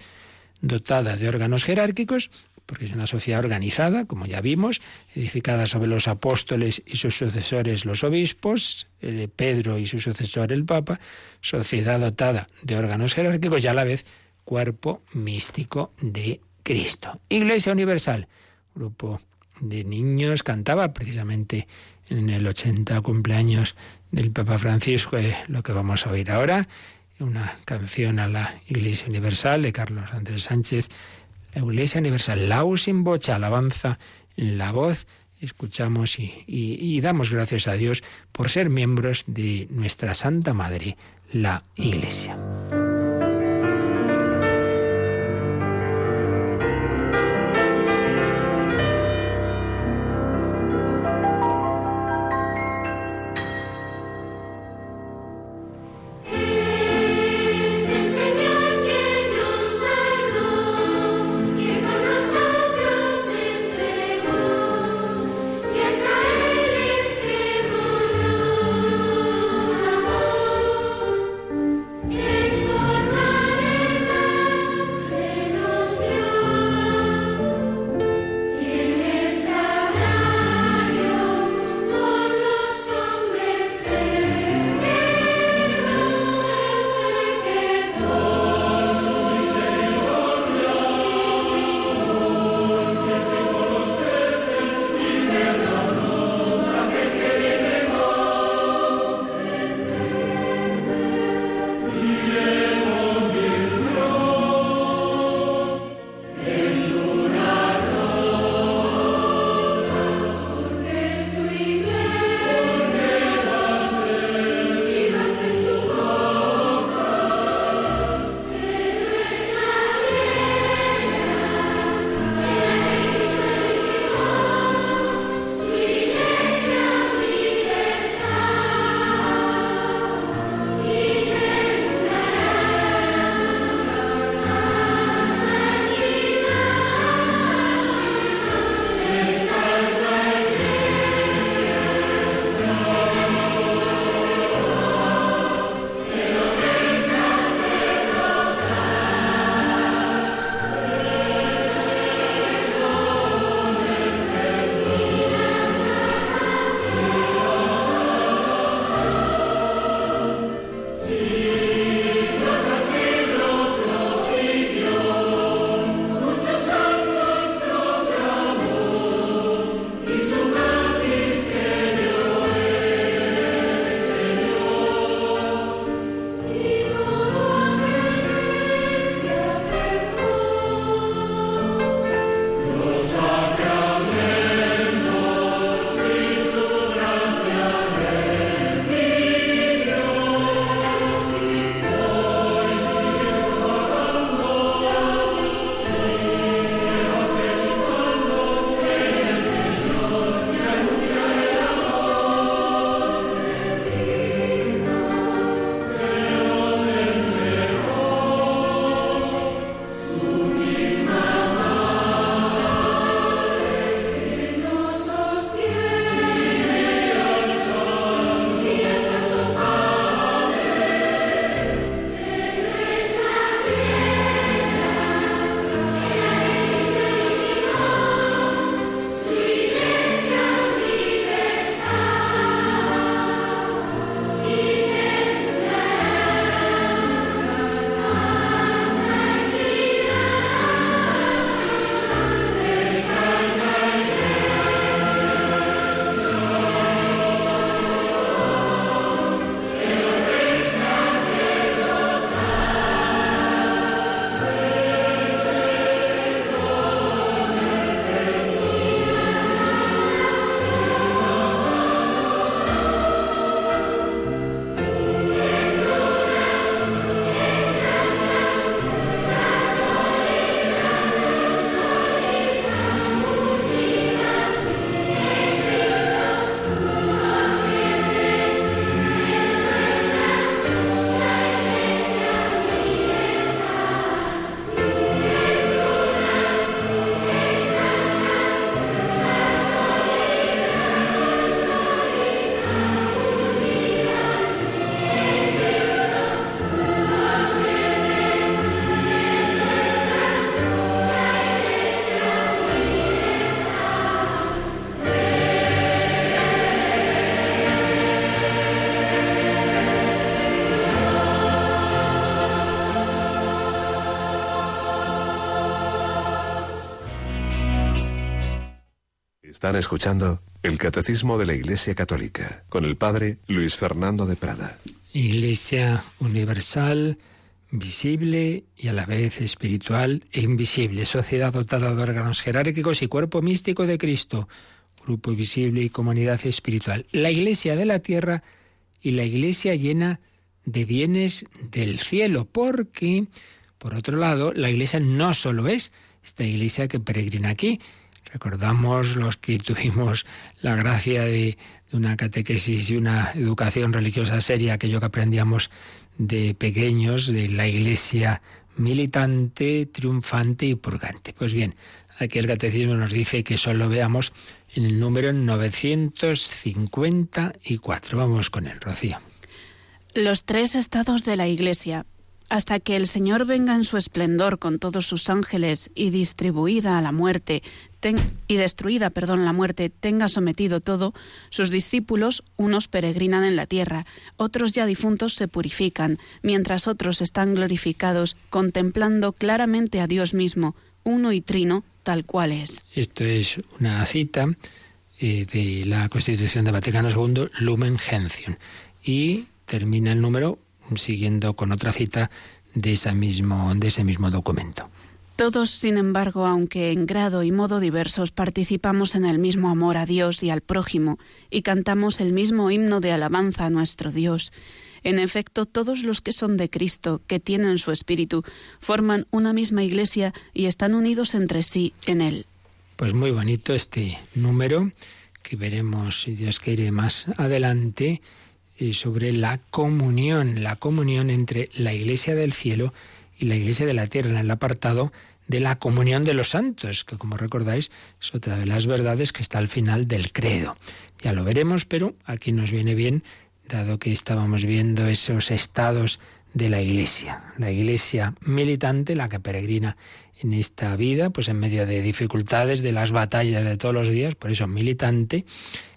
dotada 0.60 1.16
de 1.16 1.28
órganos 1.28 1.64
jerárquicos 1.64 2.30
porque 2.66 2.84
es 2.84 2.92
una 2.92 3.06
sociedad 3.06 3.40
organizada, 3.40 4.04
como 4.04 4.26
ya 4.26 4.40
vimos, 4.40 4.82
edificada 5.14 5.66
sobre 5.66 5.88
los 5.88 6.08
apóstoles 6.08 6.82
y 6.84 6.96
sus 6.96 7.16
sucesores 7.16 7.84
los 7.84 8.04
obispos, 8.04 8.88
eh, 9.00 9.28
Pedro 9.34 9.78
y 9.78 9.86
su 9.86 10.00
sucesor 10.00 10.52
el 10.52 10.64
Papa, 10.64 11.00
sociedad 11.40 12.00
dotada 12.00 12.48
de 12.62 12.76
órganos 12.76 13.14
jerárquicos 13.14 13.62
y 13.62 13.68
a 13.68 13.74
la 13.74 13.84
vez 13.84 14.04
cuerpo 14.44 15.02
místico 15.12 15.92
de 16.00 16.40
Cristo. 16.62 17.20
Iglesia 17.28 17.72
Universal, 17.72 18.28
grupo 18.74 19.20
de 19.60 19.84
niños, 19.84 20.42
cantaba 20.42 20.92
precisamente 20.92 21.66
en 22.08 22.30
el 22.30 22.46
80 22.46 23.00
cumpleaños 23.00 23.74
del 24.10 24.30
Papa 24.30 24.58
Francisco, 24.58 25.16
eh, 25.16 25.36
lo 25.48 25.62
que 25.62 25.72
vamos 25.72 26.06
a 26.06 26.10
oír 26.10 26.30
ahora, 26.30 26.68
una 27.18 27.54
canción 27.64 28.18
a 28.18 28.28
la 28.28 28.60
Iglesia 28.66 29.08
Universal 29.08 29.62
de 29.62 29.72
Carlos 29.72 30.12
Andrés 30.12 30.44
Sánchez, 30.44 30.88
la 31.64 31.72
Iglesia 31.72 32.00
Universal, 32.00 32.48
lau 32.48 32.76
sin 32.76 33.04
bocha, 33.04 33.36
alabanza, 33.36 33.98
la 34.36 34.72
voz, 34.72 35.06
escuchamos 35.40 36.16
y 36.18 37.00
damos 37.00 37.30
gracias 37.30 37.66
a 37.68 37.74
Dios 37.74 38.02
por 38.32 38.50
ser 38.50 38.68
miembros 38.70 39.24
de 39.26 39.66
nuestra 39.70 40.14
Santa 40.14 40.52
Madre, 40.52 40.96
la 41.32 41.62
Iglesia. 41.76 42.36
Están 319.66 319.80
escuchando 319.80 320.40
el 320.62 320.78
Catecismo 320.78 321.38
de 321.38 321.46
la 321.46 321.52
Iglesia 321.52 321.96
Católica 321.96 322.62
con 322.68 322.84
el 322.84 322.96
Padre 322.96 323.38
Luis 323.48 323.74
Fernando 323.74 324.24
de 324.24 324.36
Prada. 324.36 324.78
Iglesia 325.12 326.04
universal, 326.20 327.18
visible 327.72 328.62
y 328.76 328.86
a 328.86 328.92
la 328.92 329.06
vez 329.06 329.40
espiritual 329.40 330.22
e 330.30 330.42
invisible, 330.42 331.04
sociedad 331.04 331.52
dotada 331.52 331.92
de 331.92 332.00
órganos 332.00 332.42
jerárquicos 332.42 333.02
y 333.02 333.08
cuerpo 333.08 333.42
místico 333.42 333.88
de 333.88 333.98
Cristo, 333.98 334.48
grupo 335.04 335.32
visible 335.32 335.82
y 335.82 335.90
comunidad 335.90 336.46
espiritual. 336.46 337.04
La 337.10 337.32
Iglesia 337.32 337.74
de 337.74 337.86
la 337.86 337.98
tierra 337.98 338.44
y 339.02 339.10
la 339.10 339.24
Iglesia 339.24 339.74
llena 339.74 340.20
de 340.64 340.84
bienes 340.84 341.44
del 341.72 341.98
cielo, 341.98 342.44
porque, 342.44 343.26
por 343.78 343.94
otro 343.94 344.16
lado, 344.16 344.52
la 344.52 344.70
Iglesia 344.70 345.00
no 345.00 345.34
solo 345.34 345.66
es 345.66 345.90
esta 346.22 346.44
Iglesia 346.44 346.86
que 346.86 347.00
peregrina 347.00 347.48
aquí, 347.48 347.80
Recordamos 348.36 349.16
los 349.16 349.38
que 349.38 349.58
tuvimos 349.58 350.26
la 350.60 350.76
gracia 350.76 351.22
de, 351.22 351.56
una 351.92 352.18
catequesis 352.18 352.90
y 352.90 352.98
una 352.98 353.32
educación 353.32 353.94
religiosa 353.94 354.42
seria, 354.42 354.74
aquello 354.74 355.00
que 355.00 355.06
aprendíamos 355.06 355.70
de 356.18 356.54
pequeños, 356.54 357.32
de 357.32 357.48
la 357.48 357.66
iglesia 357.66 358.42
militante, 358.76 359.86
triunfante 359.86 360.66
y 360.66 360.74
purgante. 360.74 361.32
Pues 361.32 361.54
bien, 361.54 361.76
aquí 362.18 362.38
el 362.38 362.46
catecismo 362.46 362.94
nos 362.94 363.10
dice 363.10 363.42
que 363.42 363.56
solo 363.56 363.88
veamos 363.88 364.34
en 364.74 364.84
el 364.84 365.00
número 365.00 365.32
954. 365.32 368.18
Vamos 368.18 368.50
con 368.50 368.66
el 368.66 368.78
Rocío. 368.78 369.16
Los 370.14 370.44
tres 370.44 370.74
estados 370.74 371.24
de 371.24 371.38
la 371.38 371.48
iglesia 371.48 372.04
hasta 372.48 372.80
que 372.80 372.96
el 372.96 373.08
Señor 373.08 373.44
venga 373.44 373.74
en 373.74 373.84
su 373.84 373.96
esplendor 373.96 374.58
con 374.58 374.78
todos 374.78 375.06
sus 375.06 375.28
ángeles 375.30 375.90
y 375.94 376.10
distribuida 376.10 376.98
a 376.98 377.02
la 377.02 377.12
muerte 377.12 377.62
y 378.48 378.56
destruida, 378.56 379.10
perdón, 379.10 379.44
la 379.44 379.52
muerte 379.52 379.90
tenga 379.90 380.28
sometido 380.28 380.80
todo, 380.80 381.14
sus 381.50 381.70
discípulos, 381.70 382.44
unos 382.56 382.88
peregrinan 382.88 383.44
en 383.44 383.56
la 383.56 383.66
tierra, 383.66 384.06
otros 384.36 384.72
ya 384.72 384.86
difuntos 384.86 385.34
se 385.34 385.48
purifican, 385.48 386.18
mientras 386.42 386.86
otros 386.86 387.20
están 387.20 387.54
glorificados, 387.54 388.36
contemplando 388.50 389.32
claramente 389.32 390.00
a 390.00 390.06
Dios 390.06 390.34
mismo, 390.34 390.76
uno 391.04 391.32
y 391.32 391.40
trino, 391.40 391.84
tal 392.02 392.24
cual 392.24 392.52
es. 392.52 392.80
Esto 392.94 393.24
es 393.24 393.60
una 393.80 394.04
cita 394.06 394.48
eh, 395.18 395.46
de 395.52 395.84
la 395.86 396.08
Constitución 396.08 396.64
de 396.64 396.72
Vaticano 396.72 397.10
II, 397.10 397.48
Lumen 397.60 397.98
Gentium, 397.98 398.56
y 399.02 399.46
termina 399.64 400.12
el 400.12 400.20
número 400.20 400.58
siguiendo 400.94 401.54
con 401.54 401.72
otra 401.72 401.92
cita 401.92 402.30
de, 402.74 402.92
ese 402.92 403.12
mismo, 403.12 403.74
de 403.74 403.88
ese 403.88 404.04
mismo 404.04 404.30
documento. 404.30 404.88
Todos, 405.36 405.68
sin 405.68 405.98
embargo, 405.98 406.46
aunque 406.46 406.92
en 406.92 407.04
grado 407.04 407.42
y 407.42 407.52
modo 407.52 407.78
diversos, 407.78 408.30
participamos 408.30 409.14
en 409.14 409.26
el 409.26 409.38
mismo 409.38 409.68
amor 409.68 409.98
a 409.98 410.06
Dios 410.06 410.42
y 410.42 410.48
al 410.48 410.62
prójimo, 410.62 411.18
y 411.50 411.60
cantamos 411.60 412.20
el 412.20 412.32
mismo 412.32 412.70
himno 412.70 413.00
de 413.00 413.12
alabanza 413.12 413.66
a 413.66 413.70
nuestro 413.70 414.10
Dios. 414.10 414.50
En 415.04 415.18
efecto, 415.18 415.66
todos 415.66 416.04
los 416.04 416.22
que 416.22 416.32
son 416.32 416.56
de 416.56 416.70
Cristo, 416.70 417.20
que 417.26 417.38
tienen 417.38 417.76
su 417.76 417.92
espíritu, 417.92 418.44
forman 418.80 419.26
una 419.30 419.52
misma 419.52 419.84
iglesia 419.84 420.32
y 420.54 420.66
están 420.66 420.94
unidos 420.94 421.34
entre 421.34 421.62
sí 421.62 421.92
en 422.06 422.22
él. 422.22 422.46
Pues 422.96 423.12
muy 423.12 423.30
bonito 423.30 423.74
este 423.74 424.18
número, 424.34 424.90
que 425.42 425.56
veremos, 425.56 426.22
si 426.22 426.34
Dios 426.34 426.60
quiere, 426.60 426.90
más 426.92 427.28
adelante 427.36 428.22
sobre 428.92 429.32
la 429.32 429.58
comunión, 429.70 430.62
la 430.62 430.76
comunión 430.76 431.28
entre 431.28 431.68
la 431.74 431.94
Iglesia 431.94 432.34
del 432.34 432.52
cielo 432.52 432.92
y 432.92 433.15
la 433.44 433.56
Iglesia 433.56 433.86
de 433.86 433.94
la 433.94 434.06
tierra, 434.06 434.30
en 434.30 434.36
el 434.36 434.50
apartado 434.50 435.12
de 435.48 435.60
la 435.60 435.78
comunión 435.78 436.24
de 436.24 436.34
los 436.34 436.50
santos, 436.50 437.04
que 437.04 437.16
como 437.16 437.36
recordáis 437.36 437.90
es 438.20 438.34
otra 438.34 438.56
de 438.56 438.66
las 438.66 438.86
verdades 438.86 439.32
que 439.32 439.42
está 439.42 439.58
al 439.58 439.68
final 439.68 440.08
del 440.08 440.32
credo. 440.32 440.76
Ya 441.22 441.32
lo 441.32 441.44
veremos, 441.44 441.84
pero 441.84 442.14
aquí 442.24 442.52
nos 442.52 442.70
viene 442.70 442.94
bien, 442.94 443.22
dado 443.68 443.98
que 443.98 444.12
estábamos 444.12 444.64
viendo 444.64 445.06
esos 445.06 445.50
estados 445.50 446.18
de 446.54 446.68
la 446.68 446.80
Iglesia. 446.80 447.44
La 447.58 447.70
Iglesia 447.70 448.34
militante, 448.40 449.14
la 449.14 449.28
que 449.28 449.40
peregrina 449.40 449.96
en 450.40 450.52
esta 450.52 450.96
vida, 450.96 451.30
pues 451.30 451.48
en 451.48 451.58
medio 451.58 451.86
de 451.86 452.02
dificultades, 452.02 452.82
de 452.82 452.92
las 452.92 453.12
batallas 453.12 453.64
de 453.64 453.76
todos 453.76 453.94
los 453.94 454.08
días, 454.08 454.34
por 454.34 454.50
eso 454.50 454.66
militante, 454.66 455.44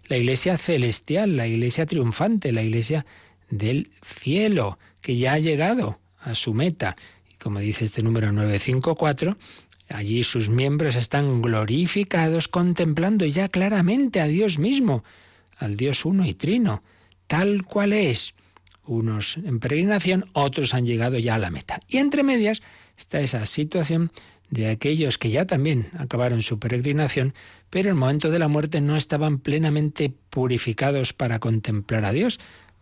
la 0.08 0.18
iglesia 0.18 0.58
celestial, 0.58 1.38
la 1.38 1.48
iglesia 1.48 1.86
triunfante, 1.86 2.52
la 2.52 2.64
iglesia 2.64 3.06
del 3.50 3.92
cielo, 4.04 4.80
que 5.02 5.18
ya 5.18 5.34
ha 5.34 5.40
llegado 5.40 6.00
a 6.20 6.36
su 6.36 6.54
meta. 6.54 6.96
Como 7.40 7.60
dice 7.60 7.86
este 7.86 8.04
número 8.04 8.32
954, 8.32 9.38
allí 9.90 10.24
sus 10.24 10.50
miembros 10.50 10.96
están 10.96 11.42
glorificados 11.42 12.48
contemplando 12.48 13.26
ya 13.26 13.48
claramente 13.48 14.20
a 14.20 14.28
Dios 14.28 14.60
mismo, 14.60 15.04
al 15.58 15.78
Dios 15.78 16.06
uno 16.06 16.26
y 16.26 16.34
trino, 16.34 16.84
tal 17.28 17.64
cual 17.64 17.94
es. 17.94 18.34
Unos 18.86 19.38
en 19.38 19.60
peregrinación, 19.60 20.26
otros 20.34 20.74
han 20.74 20.86
llegado 20.86 21.18
ya 21.18 21.36
a 21.36 21.40
la 21.40 21.52
meta. 21.52 21.80
Y 21.88 21.98
entre 21.98 22.24
medias 22.24 22.62
está 22.98 23.20
esa 23.22 23.46
situación 23.46 24.12
de 24.50 24.68
aquellos 24.70 25.18
que 25.18 25.30
ya 25.30 25.46
también 25.46 25.88
acabaron 25.98 26.42
su 26.42 26.60
peregrinación, 26.60 27.34
pero 27.70 27.90
en 27.90 27.96
el 27.96 28.00
momento 28.00 28.32
de 28.32 28.40
la 28.40 28.48
muerte 28.48 28.82
no 28.82 28.98
estaban 28.98 29.40
plenamente 29.40 30.12
purificados 30.30 31.14
para 31.14 31.40
contemplar 31.40 32.04
a 32.04 32.12
Dios. 32.12 32.40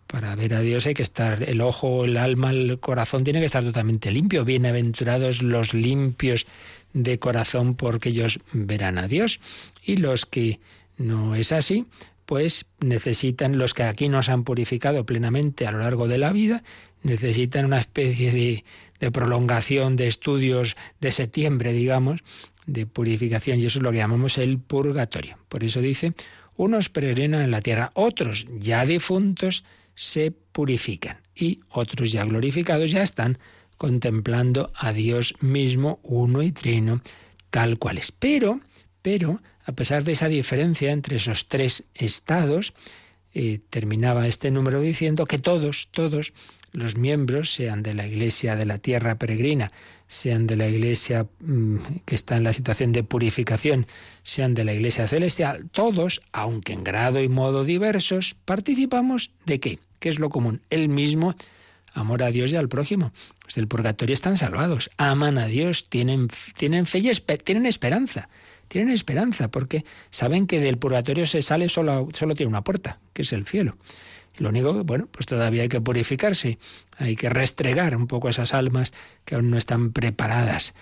Para 0.08 0.36
ver 0.36 0.54
a 0.54 0.62
Dios 0.62 0.86
hay 0.86 0.94
que 0.94 1.04
estar, 1.04 1.44
el 1.44 1.62
ojo, 1.62 2.06
el 2.06 2.18
alma, 2.18 2.52
el 2.52 2.80
corazón 2.80 3.24
tiene 3.24 3.40
que 3.40 3.46
estar 3.46 3.64
totalmente 3.64 4.12
limpio. 4.12 4.46
Bienaventurados 4.46 5.42
los 5.44 5.74
limpios 5.74 6.48
de 6.94 7.20
corazón 7.20 7.76
porque 7.76 8.10
ellos 8.10 8.40
verán 8.54 8.98
a 8.98 9.08
Dios. 9.08 9.40
Y 9.84 9.98
los 9.98 10.26
que 10.26 10.60
no 10.98 11.36
es 11.36 11.52
así, 11.52 11.86
pues 12.26 12.66
necesitan, 12.80 13.58
los 13.58 13.74
que 13.74 13.84
aquí 13.84 14.10
no 14.10 14.24
se 14.24 14.32
han 14.32 14.44
purificado 14.44 15.06
plenamente 15.06 15.68
a 15.68 15.72
lo 15.72 15.80
largo 15.80 16.08
de 16.08 16.18
la 16.18 16.32
vida, 16.32 16.64
necesitan 17.04 17.66
una 17.66 17.80
especie 17.80 18.32
de 18.32 18.64
de 19.00 19.12
prolongación 19.12 19.96
de 19.96 20.08
estudios 20.08 20.76
de 21.00 21.12
septiembre, 21.12 21.74
digamos, 21.74 22.22
de 22.66 22.86
purificación, 22.86 23.60
y 23.60 23.66
eso 23.66 23.80
es 23.80 23.84
lo 23.84 23.92
que 23.92 23.98
llamamos 23.98 24.38
el 24.38 24.60
purgatorio. 24.60 25.38
Por 25.48 25.64
eso 25.64 25.82
dice, 25.82 26.14
unos 26.56 26.90
peregrinan 26.90 27.42
en 27.42 27.52
la 27.52 27.62
tierra, 27.62 27.92
otros 27.94 28.48
ya 28.60 28.86
difuntos 28.86 29.64
se 29.98 30.30
purifican 30.30 31.18
y 31.34 31.62
otros 31.70 32.12
ya 32.12 32.24
glorificados 32.24 32.92
ya 32.92 33.02
están 33.02 33.40
contemplando 33.78 34.72
a 34.76 34.94
Dios 34.94 35.34
mismo, 35.42 36.00
uno 36.04 36.44
y 36.44 36.52
trino, 36.52 37.02
tal 37.50 37.80
cual 37.80 37.98
es. 37.98 38.12
Pero, 38.12 38.62
pero, 39.02 39.42
a 39.66 39.72
pesar 39.72 40.04
de 40.04 40.12
esa 40.12 40.28
diferencia 40.28 40.92
entre 40.92 41.16
esos 41.18 41.48
tres 41.48 41.86
estados, 41.96 42.76
eh, 43.34 43.60
terminaba 43.72 44.28
este 44.28 44.52
número 44.52 44.82
diciendo 44.82 45.26
que 45.26 45.40
todos, 45.40 45.90
todos 45.92 46.34
los 46.78 46.96
miembros, 46.96 47.52
sean 47.52 47.82
de 47.82 47.96
la 47.96 48.06
Iglesia 48.06 48.56
de 48.56 48.66
la 48.66 48.78
Tierra 48.78 49.18
Peregrina, 49.18 49.72
sean 50.08 50.46
de 50.46 50.56
la 50.56 50.68
Iglesia 50.68 51.26
mm, 51.40 51.78
que 52.06 52.14
está 52.14 52.38
en 52.38 52.44
la 52.44 52.54
situación 52.54 52.92
de 52.92 53.04
purificación, 53.04 53.88
sean 54.22 54.54
de 54.54 54.64
la 54.64 54.74
Iglesia 54.74 55.08
Celestial, 55.08 55.70
todos, 55.72 56.22
aunque 56.32 56.74
en 56.74 56.84
grado 56.84 57.22
y 57.22 57.30
modo 57.30 57.64
diversos, 57.66 58.36
participamos 58.46 59.32
de 59.46 59.60
qué? 59.60 59.80
¿Qué 60.00 60.10
es 60.10 60.20
lo 60.20 60.30
común? 60.30 60.62
El 60.70 60.88
mismo 60.88 61.34
amor 61.94 62.22
a 62.22 62.30
Dios 62.30 62.52
y 62.52 62.56
al 62.56 62.70
prójimo. 62.70 63.12
Los 63.44 63.56
del 63.56 63.68
purgatorio 63.68 64.14
están 64.14 64.38
salvados, 64.38 64.92
aman 64.98 65.40
a 65.40 65.48
Dios, 65.48 65.90
tienen, 65.90 66.28
tienen 66.56 66.86
fe 66.86 67.00
y 67.00 67.12
tienen 67.44 67.66
esperanza. 67.66 68.30
Tienen 68.68 68.94
esperanza 68.94 69.48
porque 69.48 69.86
saben 70.12 70.46
que 70.46 70.60
del 70.60 70.78
purgatorio 70.78 71.26
se 71.26 71.42
sale 71.42 71.70
solo, 71.70 72.10
solo 72.14 72.36
tiene 72.36 72.50
una 72.50 72.64
puerta, 72.64 73.00
que 73.14 73.22
es 73.22 73.34
el 73.34 73.46
cielo. 73.46 73.78
Lo 74.38 74.50
único 74.50 74.74
que, 74.74 74.82
bueno, 74.82 75.08
pues 75.12 75.26
todavía 75.26 75.64
hay 75.64 75.70
que 75.70 75.82
purificarse, 75.82 76.60
hay 76.98 77.16
que 77.16 77.30
restregar 77.30 77.96
un 77.96 78.08
poco 78.08 78.30
esas 78.30 78.54
almas 78.54 78.94
que 79.26 79.36
aún 79.36 79.50
no 79.50 79.58
están 79.58 79.92
preparadas. 79.92 80.74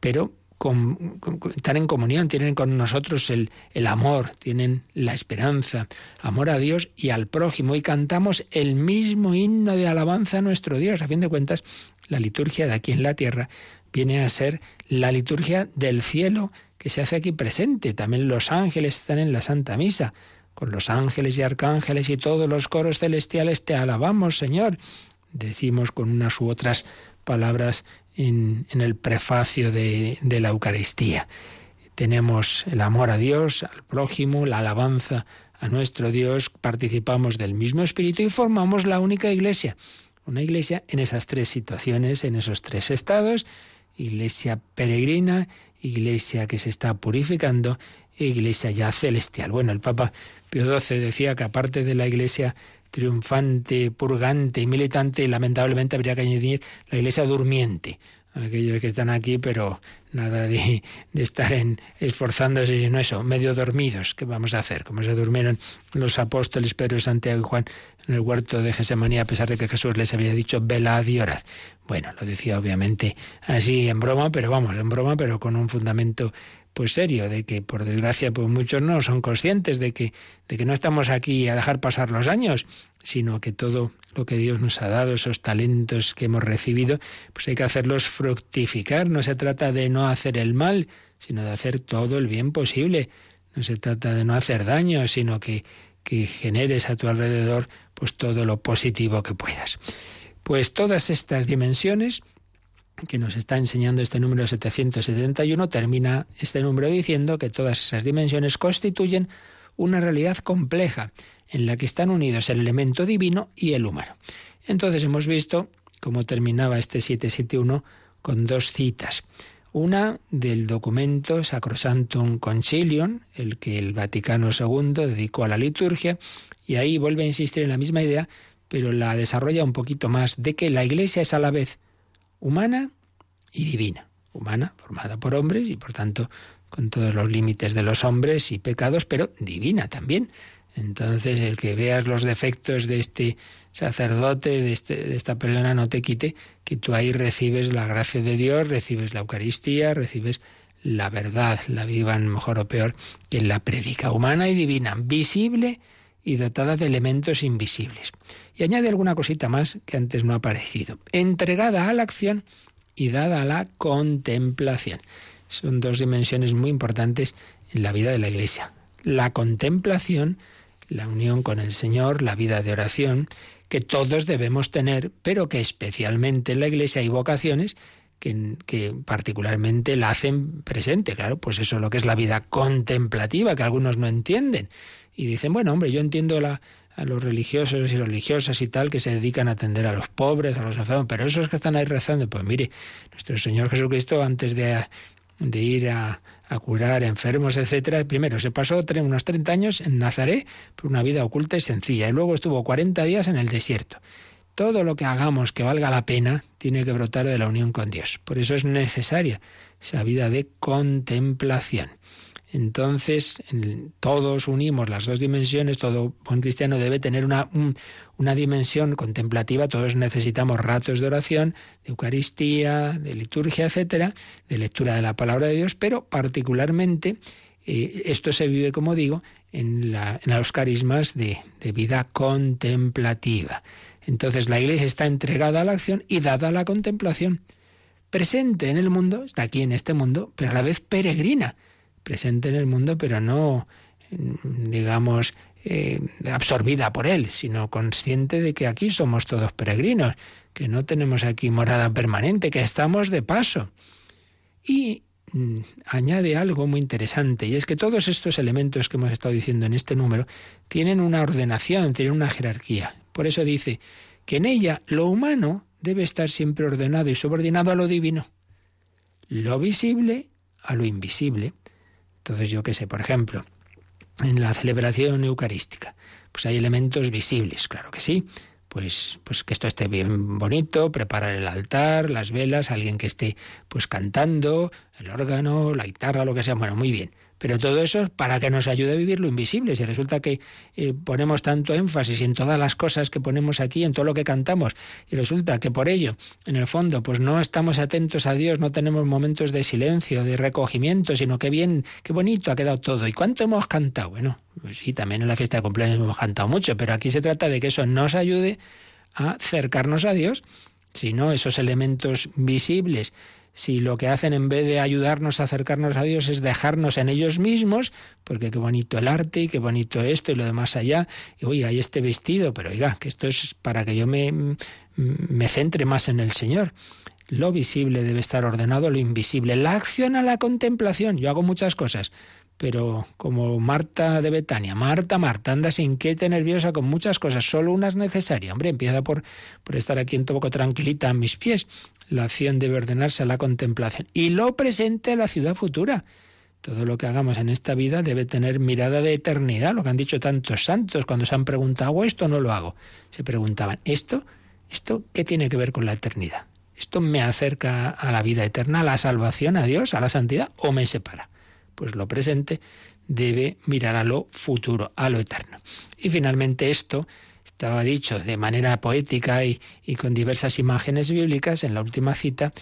Pero 0.00 0.32
con, 0.58 1.20
están 1.54 1.76
en 1.76 1.86
comunión, 1.86 2.28
tienen 2.28 2.54
con 2.54 2.76
nosotros 2.76 3.30
el, 3.30 3.50
el, 3.72 3.86
amor, 3.86 4.32
tienen 4.38 4.82
la 4.92 5.14
esperanza, 5.14 5.88
amor 6.20 6.50
a 6.50 6.58
Dios 6.58 6.90
y 6.96 7.10
al 7.10 7.28
prójimo, 7.28 7.76
y 7.76 7.82
cantamos 7.82 8.44
el 8.50 8.74
mismo 8.74 9.34
himno 9.34 9.76
de 9.76 9.86
alabanza 9.86 10.38
a 10.38 10.42
nuestro 10.42 10.76
Dios. 10.78 11.00
A 11.00 11.08
fin 11.08 11.20
de 11.20 11.28
cuentas, 11.28 11.64
la 12.08 12.18
liturgia 12.18 12.66
de 12.66 12.74
aquí 12.74 12.92
en 12.92 13.02
la 13.02 13.14
tierra 13.14 13.48
viene 13.92 14.22
a 14.22 14.28
ser 14.28 14.60
la 14.88 15.12
liturgia 15.12 15.68
del 15.76 16.02
cielo 16.02 16.52
que 16.76 16.90
se 16.90 17.00
hace 17.00 17.16
aquí 17.16 17.32
presente. 17.32 17.94
También 17.94 18.28
los 18.28 18.52
ángeles 18.52 18.96
están 18.96 19.18
en 19.18 19.32
la 19.32 19.40
Santa 19.40 19.76
Misa 19.76 20.12
con 20.58 20.72
los 20.72 20.90
ángeles 20.90 21.38
y 21.38 21.42
arcángeles 21.42 22.10
y 22.10 22.16
todos 22.16 22.48
los 22.48 22.66
coros 22.66 22.98
celestiales 22.98 23.64
te 23.64 23.76
alabamos, 23.76 24.38
Señor. 24.38 24.76
Decimos 25.32 25.92
con 25.92 26.10
unas 26.10 26.40
u 26.40 26.48
otras 26.48 26.84
palabras 27.22 27.84
en, 28.16 28.66
el 28.70 28.96
prefacio 28.96 29.70
de, 29.70 30.18
de 30.20 30.40
la 30.40 30.48
Eucaristía. 30.48 31.28
Tenemos 31.94 32.66
el 32.66 32.80
amor 32.80 33.10
a 33.10 33.18
Dios, 33.18 33.62
al 33.62 33.84
prójimo, 33.84 34.46
la 34.46 34.58
alabanza 34.58 35.26
a 35.60 35.68
nuestro 35.68 36.10
Dios, 36.10 36.50
participamos 36.50 37.38
del 37.38 37.54
mismo 37.54 37.84
espíritu 37.84 38.22
y 38.22 38.28
formamos 38.28 38.84
la 38.84 38.98
única 38.98 39.30
iglesia. 39.30 39.76
Una 40.26 40.42
iglesia 40.42 40.82
en 40.88 40.98
esas 40.98 41.26
tres 41.26 41.48
situaciones, 41.48 42.24
en 42.24 42.34
esos 42.34 42.62
tres 42.62 42.90
estados, 42.90 43.46
iglesia 43.96 44.58
peregrina, 44.74 45.46
iglesia 45.80 46.48
que 46.48 46.58
se 46.58 46.68
está 46.68 46.94
purificando 46.94 47.78
iglesia 48.24 48.70
ya 48.70 48.92
celestial. 48.92 49.50
Bueno, 49.50 49.72
el 49.72 49.80
Papa 49.80 50.12
Pío 50.50 50.78
XII 50.80 50.98
decía 50.98 51.34
que 51.34 51.44
aparte 51.44 51.84
de 51.84 51.94
la 51.94 52.06
iglesia 52.06 52.54
triunfante, 52.90 53.90
purgante 53.90 54.60
y 54.60 54.66
militante, 54.66 55.26
lamentablemente 55.28 55.96
habría 55.96 56.14
que 56.14 56.22
añadir 56.22 56.62
la 56.90 56.98
iglesia 56.98 57.24
durmiente. 57.24 57.98
Aquellos 58.34 58.80
que 58.80 58.86
están 58.86 59.10
aquí, 59.10 59.38
pero 59.38 59.80
nada 60.12 60.46
de, 60.46 60.82
estar 61.14 61.52
en, 61.52 61.80
esforzándose, 61.98 62.80
sino 62.80 62.98
eso, 62.98 63.22
medio 63.24 63.54
dormidos. 63.54 64.14
¿Qué 64.14 64.24
vamos 64.24 64.54
a 64.54 64.60
hacer? 64.60 64.84
Como 64.84 65.02
se 65.02 65.14
durmieron 65.14 65.58
los 65.94 66.18
apóstoles 66.18 66.74
Pedro, 66.74 67.00
Santiago 67.00 67.40
y 67.40 67.42
Juan 67.42 67.64
en 68.06 68.14
el 68.14 68.20
huerto 68.20 68.62
de 68.62 68.72
Gesemanía, 68.72 69.22
a 69.22 69.24
pesar 69.24 69.48
de 69.48 69.56
que 69.56 69.68
Jesús 69.68 69.96
les 69.96 70.14
había 70.14 70.34
dicho, 70.34 70.60
velad 70.62 71.06
y 71.06 71.20
orad. 71.20 71.42
Bueno, 71.86 72.12
lo 72.20 72.26
decía 72.26 72.58
obviamente 72.58 73.16
así 73.46 73.88
en 73.88 73.98
broma, 73.98 74.30
pero 74.30 74.50
vamos, 74.50 74.76
en 74.76 74.88
broma, 74.88 75.16
pero 75.16 75.40
con 75.40 75.56
un 75.56 75.68
fundamento 75.68 76.32
pues 76.78 76.92
serio, 76.92 77.28
de 77.28 77.42
que 77.42 77.60
por 77.60 77.84
desgracia 77.84 78.30
pues 78.30 78.46
muchos 78.46 78.80
no 78.82 79.02
son 79.02 79.20
conscientes 79.20 79.80
de 79.80 79.90
que, 79.90 80.12
de 80.46 80.56
que 80.56 80.64
no 80.64 80.72
estamos 80.72 81.08
aquí 81.08 81.48
a 81.48 81.56
dejar 81.56 81.80
pasar 81.80 82.12
los 82.12 82.28
años, 82.28 82.66
sino 83.02 83.40
que 83.40 83.50
todo 83.50 83.90
lo 84.14 84.24
que 84.26 84.36
Dios 84.36 84.60
nos 84.60 84.80
ha 84.80 84.86
dado, 84.86 85.14
esos 85.14 85.42
talentos 85.42 86.14
que 86.14 86.26
hemos 86.26 86.44
recibido, 86.44 87.00
pues 87.32 87.48
hay 87.48 87.56
que 87.56 87.64
hacerlos 87.64 88.06
fructificar. 88.06 89.10
No 89.10 89.24
se 89.24 89.34
trata 89.34 89.72
de 89.72 89.88
no 89.88 90.06
hacer 90.06 90.38
el 90.38 90.54
mal, 90.54 90.86
sino 91.18 91.42
de 91.42 91.50
hacer 91.50 91.80
todo 91.80 92.16
el 92.16 92.28
bien 92.28 92.52
posible. 92.52 93.08
No 93.56 93.64
se 93.64 93.76
trata 93.76 94.14
de 94.14 94.24
no 94.24 94.36
hacer 94.36 94.64
daño, 94.64 95.08
sino 95.08 95.40
que, 95.40 95.64
que 96.04 96.28
generes 96.28 96.88
a 96.90 96.94
tu 96.94 97.08
alrededor 97.08 97.68
pues 97.94 98.14
todo 98.14 98.44
lo 98.44 98.60
positivo 98.60 99.24
que 99.24 99.34
puedas. 99.34 99.80
Pues 100.44 100.74
todas 100.74 101.10
estas 101.10 101.48
dimensiones 101.48 102.22
que 103.06 103.18
nos 103.18 103.36
está 103.36 103.56
enseñando 103.56 104.02
este 104.02 104.20
número 104.20 104.46
771, 104.46 105.68
termina 105.68 106.26
este 106.38 106.60
número 106.62 106.88
diciendo 106.88 107.38
que 107.38 107.50
todas 107.50 107.80
esas 107.80 108.04
dimensiones 108.04 108.58
constituyen 108.58 109.28
una 109.76 110.00
realidad 110.00 110.38
compleja 110.38 111.12
en 111.48 111.66
la 111.66 111.76
que 111.76 111.86
están 111.86 112.10
unidos 112.10 112.50
el 112.50 112.60
elemento 112.60 113.06
divino 113.06 113.50
y 113.54 113.74
el 113.74 113.86
humano. 113.86 114.16
Entonces 114.66 115.02
hemos 115.02 115.26
visto 115.26 115.68
cómo 116.00 116.24
terminaba 116.24 116.78
este 116.78 117.00
771 117.00 117.84
con 118.22 118.46
dos 118.46 118.72
citas. 118.72 119.24
Una 119.72 120.18
del 120.30 120.66
documento 120.66 121.44
Sacrosantum 121.44 122.38
Concilium, 122.38 123.20
el 123.34 123.58
que 123.58 123.78
el 123.78 123.92
Vaticano 123.92 124.50
II 124.50 124.92
dedicó 124.92 125.44
a 125.44 125.48
la 125.48 125.58
liturgia, 125.58 126.18
y 126.66 126.76
ahí 126.76 126.98
vuelve 126.98 127.22
a 127.22 127.26
insistir 127.26 127.62
en 127.62 127.68
la 127.70 127.78
misma 127.78 128.02
idea, 128.02 128.28
pero 128.68 128.92
la 128.92 129.14
desarrolla 129.14 129.64
un 129.64 129.72
poquito 129.72 130.08
más, 130.08 130.42
de 130.42 130.54
que 130.54 130.70
la 130.70 130.84
Iglesia 130.84 131.22
es 131.22 131.32
a 131.32 131.38
la 131.38 131.50
vez 131.50 131.78
humana 132.40 132.90
y 133.52 133.64
divina. 133.64 134.08
Humana, 134.32 134.74
formada 134.76 135.16
por 135.16 135.34
hombres 135.34 135.68
y 135.68 135.76
por 135.76 135.92
tanto 135.92 136.30
con 136.68 136.90
todos 136.90 137.14
los 137.14 137.30
límites 137.30 137.74
de 137.74 137.82
los 137.82 138.04
hombres 138.04 138.52
y 138.52 138.58
pecados, 138.58 139.04
pero 139.04 139.30
divina 139.40 139.88
también. 139.88 140.30
Entonces, 140.76 141.40
el 141.40 141.56
que 141.56 141.74
veas 141.74 142.06
los 142.06 142.22
defectos 142.22 142.86
de 142.86 142.98
este 142.98 143.36
sacerdote, 143.72 144.50
de, 144.60 144.72
este, 144.72 145.16
esta 145.16 145.36
persona, 145.36 145.74
no 145.74 145.88
te 145.88 146.02
quite 146.02 146.34
que 146.64 146.76
tú 146.76 146.94
ahí 146.94 147.12
recibes 147.12 147.72
la 147.72 147.86
gracia 147.86 148.22
de 148.22 148.36
Dios, 148.36 148.68
recibes 148.68 149.14
la 149.14 149.20
Eucaristía, 149.20 149.94
recibes 149.94 150.40
la 150.82 151.10
verdad, 151.10 151.58
la 151.68 151.84
vivan 151.84 152.28
mejor 152.28 152.58
o 152.58 152.68
peor, 152.68 152.94
que 153.28 153.40
la 153.40 153.58
predica 153.60 154.12
humana 154.12 154.48
y 154.48 154.54
divina, 154.54 154.94
visible 154.96 155.80
y 156.24 156.36
dotada 156.36 156.76
de 156.76 156.86
elementos 156.86 157.42
invisibles. 157.42 158.12
Y 158.54 158.64
añade 158.64 158.88
alguna 158.88 159.14
cosita 159.14 159.48
más 159.48 159.78
que 159.86 159.96
antes 159.96 160.24
no 160.24 160.32
ha 160.32 160.36
aparecido. 160.36 160.98
Entregada 161.12 161.88
a 161.88 161.92
la 161.92 162.02
acción 162.02 162.44
y 162.94 163.10
dada 163.10 163.42
a 163.42 163.44
la 163.44 163.66
contemplación. 163.78 165.00
Son 165.48 165.80
dos 165.80 165.98
dimensiones 165.98 166.54
muy 166.54 166.70
importantes 166.70 167.34
en 167.72 167.82
la 167.82 167.92
vida 167.92 168.10
de 168.10 168.18
la 168.18 168.28
Iglesia. 168.28 168.72
La 169.02 169.32
contemplación, 169.32 170.38
la 170.88 171.08
unión 171.08 171.42
con 171.42 171.60
el 171.60 171.72
Señor, 171.72 172.22
la 172.22 172.34
vida 172.34 172.62
de 172.62 172.72
oración, 172.72 173.28
que 173.68 173.80
todos 173.80 174.26
debemos 174.26 174.70
tener, 174.70 175.10
pero 175.22 175.48
que 175.48 175.60
especialmente 175.60 176.52
en 176.52 176.60
la 176.60 176.68
Iglesia 176.68 177.00
hay 177.00 177.08
vocaciones 177.08 177.76
que, 178.18 178.56
que, 178.66 178.94
particularmente 179.04 179.96
la 179.96 180.10
hacen 180.10 180.62
presente. 180.62 181.14
Claro, 181.14 181.38
pues 181.38 181.58
eso 181.58 181.76
es 181.76 181.82
lo 181.82 181.90
que 181.90 181.98
es 181.98 182.04
la 182.04 182.14
vida 182.14 182.40
contemplativa, 182.40 183.54
que 183.56 183.62
algunos 183.62 183.96
no 183.96 184.06
entienden. 184.06 184.68
Y 185.14 185.26
dicen, 185.26 185.52
bueno, 185.52 185.72
hombre, 185.72 185.90
yo 185.90 186.00
entiendo 186.00 186.40
la, 186.40 186.60
a 186.98 187.04
los 187.04 187.22
religiosos 187.22 187.92
y 187.92 187.96
religiosas 187.96 188.60
y 188.60 188.66
tal 188.66 188.90
que 188.90 188.98
se 188.98 189.14
dedican 189.14 189.46
a 189.46 189.52
atender 189.52 189.86
a 189.86 189.92
los 189.92 190.08
pobres, 190.08 190.58
a 190.58 190.62
los 190.62 190.76
enfermos, 190.76 191.06
pero 191.08 191.26
esos 191.26 191.48
que 191.48 191.54
están 191.54 191.76
ahí 191.76 191.84
rezando, 191.84 192.28
pues 192.28 192.42
mire, 192.42 192.72
nuestro 193.12 193.38
Señor 193.38 193.68
Jesucristo 193.70 194.20
antes 194.20 194.56
de, 194.56 194.84
de 195.38 195.58
ir 195.60 195.90
a, 195.90 196.20
a, 196.48 196.58
curar 196.58 197.04
enfermos, 197.04 197.56
etcétera, 197.56 198.04
primero 198.04 198.40
se 198.40 198.50
pasó 198.50 198.80
unos 198.96 199.24
30 199.24 199.52
años 199.52 199.80
en 199.80 199.98
Nazaret 199.98 200.44
por 200.74 200.90
una 200.90 201.04
vida 201.04 201.24
oculta 201.24 201.56
y 201.56 201.60
sencilla, 201.60 202.08
y 202.08 202.12
luego 202.12 202.34
estuvo 202.34 202.64
40 202.64 203.04
días 203.04 203.28
en 203.28 203.36
el 203.36 203.48
desierto. 203.48 203.98
Todo 204.58 204.82
lo 204.82 204.96
que 204.96 205.04
hagamos 205.04 205.52
que 205.52 205.62
valga 205.62 205.88
la 205.88 206.04
pena 206.04 206.42
tiene 206.58 206.84
que 206.84 206.92
brotar 206.92 207.24
de 207.24 207.38
la 207.38 207.46
unión 207.46 207.70
con 207.70 207.90
Dios. 207.90 208.18
Por 208.24 208.38
eso 208.38 208.56
es 208.56 208.64
necesaria 208.64 209.40
esa 209.80 210.02
vida 210.02 210.30
de 210.30 210.48
contemplación. 210.58 211.90
Entonces, 212.52 213.40
todos 214.00 214.48
unimos 214.48 214.88
las 214.88 215.06
dos 215.06 215.20
dimensiones, 215.20 215.78
todo 215.78 216.12
buen 216.24 216.40
cristiano 216.40 216.76
debe 216.76 216.98
tener 216.98 217.24
una, 217.24 217.48
una 218.16 218.34
dimensión 218.34 218.96
contemplativa, 218.96 219.68
todos 219.68 219.94
necesitamos 219.94 220.58
ratos 220.58 220.98
de 220.98 221.06
oración, 221.06 221.54
de 221.84 221.90
Eucaristía, 221.90 222.98
de 222.98 223.14
liturgia, 223.14 223.66
etcétera, 223.66 224.12
de 224.48 224.58
lectura 224.58 224.96
de 224.96 225.02
la 225.02 225.14
palabra 225.14 225.46
de 225.46 225.54
Dios, 225.54 225.76
pero 225.76 226.06
particularmente 226.06 227.18
eh, 227.64 228.02
esto 228.06 228.32
se 228.32 228.48
vive, 228.48 228.72
como 228.72 228.96
digo, 228.96 229.22
en, 229.52 229.92
la, 229.92 230.18
en 230.20 230.36
los 230.36 230.50
carismas 230.50 231.14
de, 231.14 231.38
de 231.60 231.70
vida 231.70 232.08
contemplativa. 232.12 233.62
Entonces 234.08 234.48
la 234.48 234.58
Iglesia 234.58 234.86
está 234.86 235.04
entregada 235.04 235.60
a 235.60 235.64
la 235.64 235.72
acción 235.72 236.02
y 236.08 236.20
dada 236.20 236.48
a 236.48 236.50
la 236.50 236.64
contemplación. 236.64 237.42
Presente 238.08 238.70
en 238.70 238.78
el 238.78 238.88
mundo, 238.88 239.22
está 239.22 239.42
aquí 239.42 239.60
en 239.60 239.70
este 239.70 239.92
mundo, 239.92 240.32
pero 240.34 240.50
a 240.50 240.54
la 240.54 240.62
vez 240.62 240.80
peregrina 240.80 241.56
presente 242.04 242.48
en 242.48 242.54
el 242.54 242.64
mundo, 242.64 242.96
pero 242.96 243.20
no, 243.20 243.68
digamos, 244.10 245.34
eh, 245.62 246.00
absorbida 246.32 246.90
por 246.90 247.06
él, 247.06 247.28
sino 247.28 247.68
consciente 247.68 248.40
de 248.40 248.54
que 248.54 248.66
aquí 248.66 248.90
somos 248.90 249.26
todos 249.26 249.52
peregrinos, 249.52 250.14
que 250.54 250.68
no 250.68 250.86
tenemos 250.86 251.22
aquí 251.24 251.50
morada 251.50 251.92
permanente, 251.92 252.48
que 252.48 252.62
estamos 252.62 253.10
de 253.10 253.22
paso. 253.22 253.70
Y 254.64 255.02
mm, 255.32 255.58
añade 255.84 256.34
algo 256.38 256.66
muy 256.66 256.80
interesante, 256.80 257.46
y 257.46 257.56
es 257.56 257.66
que 257.66 257.76
todos 257.76 258.08
estos 258.08 258.38
elementos 258.38 258.88
que 258.88 258.96
hemos 258.96 259.12
estado 259.12 259.34
diciendo 259.34 259.66
en 259.66 259.74
este 259.74 259.94
número 259.96 260.26
tienen 260.68 261.00
una 261.00 261.20
ordenación, 261.20 261.92
tienen 261.92 262.14
una 262.14 262.30
jerarquía. 262.30 262.94
Por 263.18 263.26
eso 263.26 263.44
dice 263.44 263.80
que 264.26 264.36
en 264.36 264.46
ella 264.46 264.80
lo 264.86 265.06
humano 265.06 265.66
debe 265.80 266.04
estar 266.04 266.30
siempre 266.30 266.64
ordenado 266.64 267.10
y 267.10 267.16
subordinado 267.16 267.72
a 267.72 267.74
lo 267.74 267.88
divino, 267.88 268.28
lo 269.26 269.58
visible 269.58 270.28
a 270.62 270.76
lo 270.76 270.84
invisible. 270.84 271.52
Entonces, 272.18 272.48
yo 272.48 272.62
qué 272.62 272.74
sé, 272.74 272.86
por 272.86 273.00
ejemplo, 273.00 273.44
en 274.20 274.40
la 274.40 274.54
celebración 274.54 275.24
eucarística, 275.24 275.96
pues 276.30 276.46
hay 276.46 276.58
elementos 276.58 277.10
visibles, 277.10 277.66
claro 277.66 277.90
que 277.90 277.98
sí. 277.98 278.24
Pues, 278.68 279.18
pues 279.24 279.42
que 279.42 279.52
esto 279.52 279.66
esté 279.66 279.88
bien 279.88 280.38
bonito, 280.38 280.92
preparar 280.92 281.32
el 281.32 281.48
altar, 281.48 282.10
las 282.10 282.30
velas, 282.30 282.70
alguien 282.70 282.98
que 282.98 283.08
esté 283.08 283.36
pues 283.66 283.88
cantando, 283.88 284.70
el 285.00 285.10
órgano, 285.10 285.74
la 285.74 285.86
guitarra, 285.86 286.24
lo 286.24 286.34
que 286.34 286.44
sea, 286.44 286.54
bueno, 286.54 286.76
muy 286.76 286.92
bien. 286.92 287.10
Pero 287.38 287.58
todo 287.58 287.80
eso 287.80 288.02
es 288.02 288.10
para 288.10 288.40
que 288.40 288.50
nos 288.50 288.66
ayude 288.66 288.92
a 288.92 288.96
vivir 288.96 289.20
lo 289.20 289.28
invisible. 289.28 289.76
Si 289.76 289.84
resulta 289.84 290.20
que 290.20 290.40
eh, 290.76 290.92
ponemos 290.92 291.42
tanto 291.42 291.74
énfasis 291.74 292.20
en 292.20 292.34
todas 292.34 292.58
las 292.58 292.74
cosas 292.74 293.10
que 293.10 293.20
ponemos 293.20 293.60
aquí, 293.60 293.84
en 293.84 293.92
todo 293.92 294.04
lo 294.04 294.14
que 294.14 294.24
cantamos, 294.24 294.74
y 295.08 295.16
resulta 295.16 295.60
que 295.60 295.70
por 295.70 295.88
ello, 295.88 296.16
en 296.46 296.56
el 296.56 296.66
fondo, 296.66 297.02
pues 297.02 297.20
no 297.20 297.40
estamos 297.40 297.78
atentos 297.78 298.26
a 298.26 298.34
Dios, 298.34 298.58
no 298.58 298.72
tenemos 298.72 299.06
momentos 299.06 299.52
de 299.52 299.64
silencio, 299.64 300.24
de 300.24 300.36
recogimiento, 300.36 301.16
sino 301.16 301.38
que 301.38 301.50
bien, 301.50 301.84
qué 302.02 302.12
bonito 302.12 302.50
ha 302.50 302.56
quedado 302.56 302.78
todo. 302.78 303.06
¿Y 303.06 303.12
cuánto 303.12 303.44
hemos 303.44 303.66
cantado? 303.66 304.10
Bueno, 304.10 304.38
pues 304.60 304.78
sí, 304.78 304.92
también 304.92 305.22
en 305.22 305.28
la 305.28 305.36
fiesta 305.36 305.58
de 305.58 305.62
cumpleaños 305.62 305.98
hemos 305.98 306.16
cantado 306.16 306.48
mucho, 306.48 306.76
pero 306.76 306.92
aquí 306.92 307.10
se 307.10 307.20
trata 307.20 307.48
de 307.48 307.60
que 307.60 307.68
eso 307.68 307.86
nos 307.86 308.14
ayude 308.14 308.58
a 309.14 309.32
acercarnos 309.32 310.04
a 310.04 310.12
Dios, 310.12 310.42
si 310.92 311.12
no 311.12 311.32
esos 311.32 311.58
elementos 311.58 312.30
visibles 312.34 313.12
si 313.58 313.80
lo 313.80 313.96
que 313.96 314.06
hacen 314.06 314.34
en 314.34 314.48
vez 314.48 314.64
de 314.64 314.78
ayudarnos 314.78 315.40
a 315.40 315.42
acercarnos 315.42 315.96
a 315.96 316.04
Dios 316.04 316.28
es 316.28 316.42
dejarnos 316.42 316.96
en 316.96 317.08
ellos 317.08 317.40
mismos, 317.40 317.92
porque 318.22 318.52
qué 318.52 318.58
bonito 318.60 318.98
el 318.98 319.08
arte 319.08 319.40
y 319.40 319.48
qué 319.48 319.58
bonito 319.58 320.00
esto 320.00 320.30
y 320.30 320.36
lo 320.36 320.44
demás 320.44 320.76
allá, 320.76 321.08
y 321.40 321.44
oiga, 321.44 321.66
hay 321.66 321.80
este 321.80 322.00
vestido, 322.00 322.54
pero 322.54 322.70
oiga, 322.70 322.96
que 323.00 323.08
esto 323.08 323.26
es 323.26 323.56
para 323.60 323.84
que 323.84 323.96
yo 323.96 324.06
me, 324.06 324.56
me 324.94 325.48
centre 325.48 325.86
más 325.86 326.08
en 326.08 326.20
el 326.20 326.30
Señor. 326.30 326.72
Lo 327.26 327.50
visible 327.50 328.04
debe 328.04 328.20
estar 328.20 328.44
ordenado, 328.44 328.90
lo 328.90 328.98
invisible. 328.98 329.56
La 329.56 329.74
acción 329.74 330.14
a 330.14 330.22
la 330.22 330.38
contemplación. 330.38 331.18
Yo 331.18 331.28
hago 331.28 331.42
muchas 331.42 331.74
cosas, 331.74 332.12
pero 332.58 333.06
como 333.16 333.58
Marta 333.58 334.20
de 334.20 334.30
Betania, 334.30 334.74
Marta, 334.74 335.16
Marta, 335.16 335.52
andas 335.52 335.78
inquieta, 335.78 336.28
nerviosa 336.28 336.72
con 336.72 336.84
muchas 336.84 337.18
cosas, 337.18 337.48
solo 337.48 337.72
una 337.72 337.88
es 337.88 337.96
necesaria. 337.96 338.52
Hombre, 338.52 338.68
empieza 338.68 339.02
por, 339.02 339.22
por 339.64 339.76
estar 339.76 339.98
aquí 339.98 340.16
un 340.16 340.24
poco 340.26 340.50
tranquilita 340.50 341.08
a 341.08 341.14
mis 341.14 341.36
pies 341.36 341.66
la 342.10 342.24
acción 342.24 342.58
debe 342.58 342.76
ordenarse 342.76 343.22
a 343.22 343.26
la 343.26 343.38
contemplación 343.38 344.08
y 344.14 344.30
lo 344.30 344.56
presente 344.56 345.12
a 345.12 345.16
la 345.16 345.28
ciudad 345.28 345.54
futura. 345.54 346.04
Todo 346.60 346.84
lo 346.84 346.98
que 346.98 347.06
hagamos 347.06 347.38
en 347.38 347.48
esta 347.48 347.74
vida 347.74 348.02
debe 348.02 348.24
tener 348.24 348.58
mirada 348.58 349.00
de 349.00 349.14
eternidad, 349.14 349.74
lo 349.74 349.82
que 349.82 349.90
han 349.90 349.96
dicho 349.96 350.18
tantos 350.18 350.64
santos 350.64 351.06
cuando 351.06 351.24
se 351.24 351.34
han 351.34 351.44
preguntado, 351.44 352.02
esto 352.04 352.26
no 352.26 352.40
lo 352.40 352.52
hago. 352.52 352.74
Se 353.10 353.22
preguntaban, 353.22 353.78
¿esto? 353.84 354.24
¿Esto 354.70 355.02
qué 355.12 355.24
tiene 355.24 355.48
que 355.48 355.56
ver 355.56 355.72
con 355.72 355.86
la 355.86 355.92
eternidad? 355.92 356.46
¿Esto 356.76 357.00
me 357.00 357.22
acerca 357.22 357.90
a 357.90 358.10
la 358.10 358.22
vida 358.22 358.44
eterna, 358.44 358.80
a 358.80 358.84
la 358.84 358.98
salvación, 358.98 359.56
a 359.56 359.64
Dios, 359.64 359.94
a 359.94 360.00
la 360.00 360.08
santidad 360.08 360.50
o 360.56 360.72
me 360.72 360.86
separa? 360.86 361.28
Pues 361.78 361.94
lo 361.94 362.08
presente 362.08 362.60
debe 363.06 363.56
mirar 363.66 363.94
a 363.94 364.02
lo 364.02 364.26
futuro, 364.32 364.90
a 364.96 365.08
lo 365.08 365.20
eterno. 365.20 365.58
Y 365.96 366.10
finalmente 366.10 366.72
esto 366.72 367.06
estaba 367.44 367.84
dicho 367.84 368.18
de 368.18 368.36
manera 368.36 368.80
poética 368.80 369.44
y, 369.44 369.60
con 369.96 370.12
diversas 370.12 370.58
imágenes 370.58 371.12
bíblicas 371.12 371.62
en 371.62 371.74
la 371.74 371.80
última 371.80 372.16
cita 372.16 372.52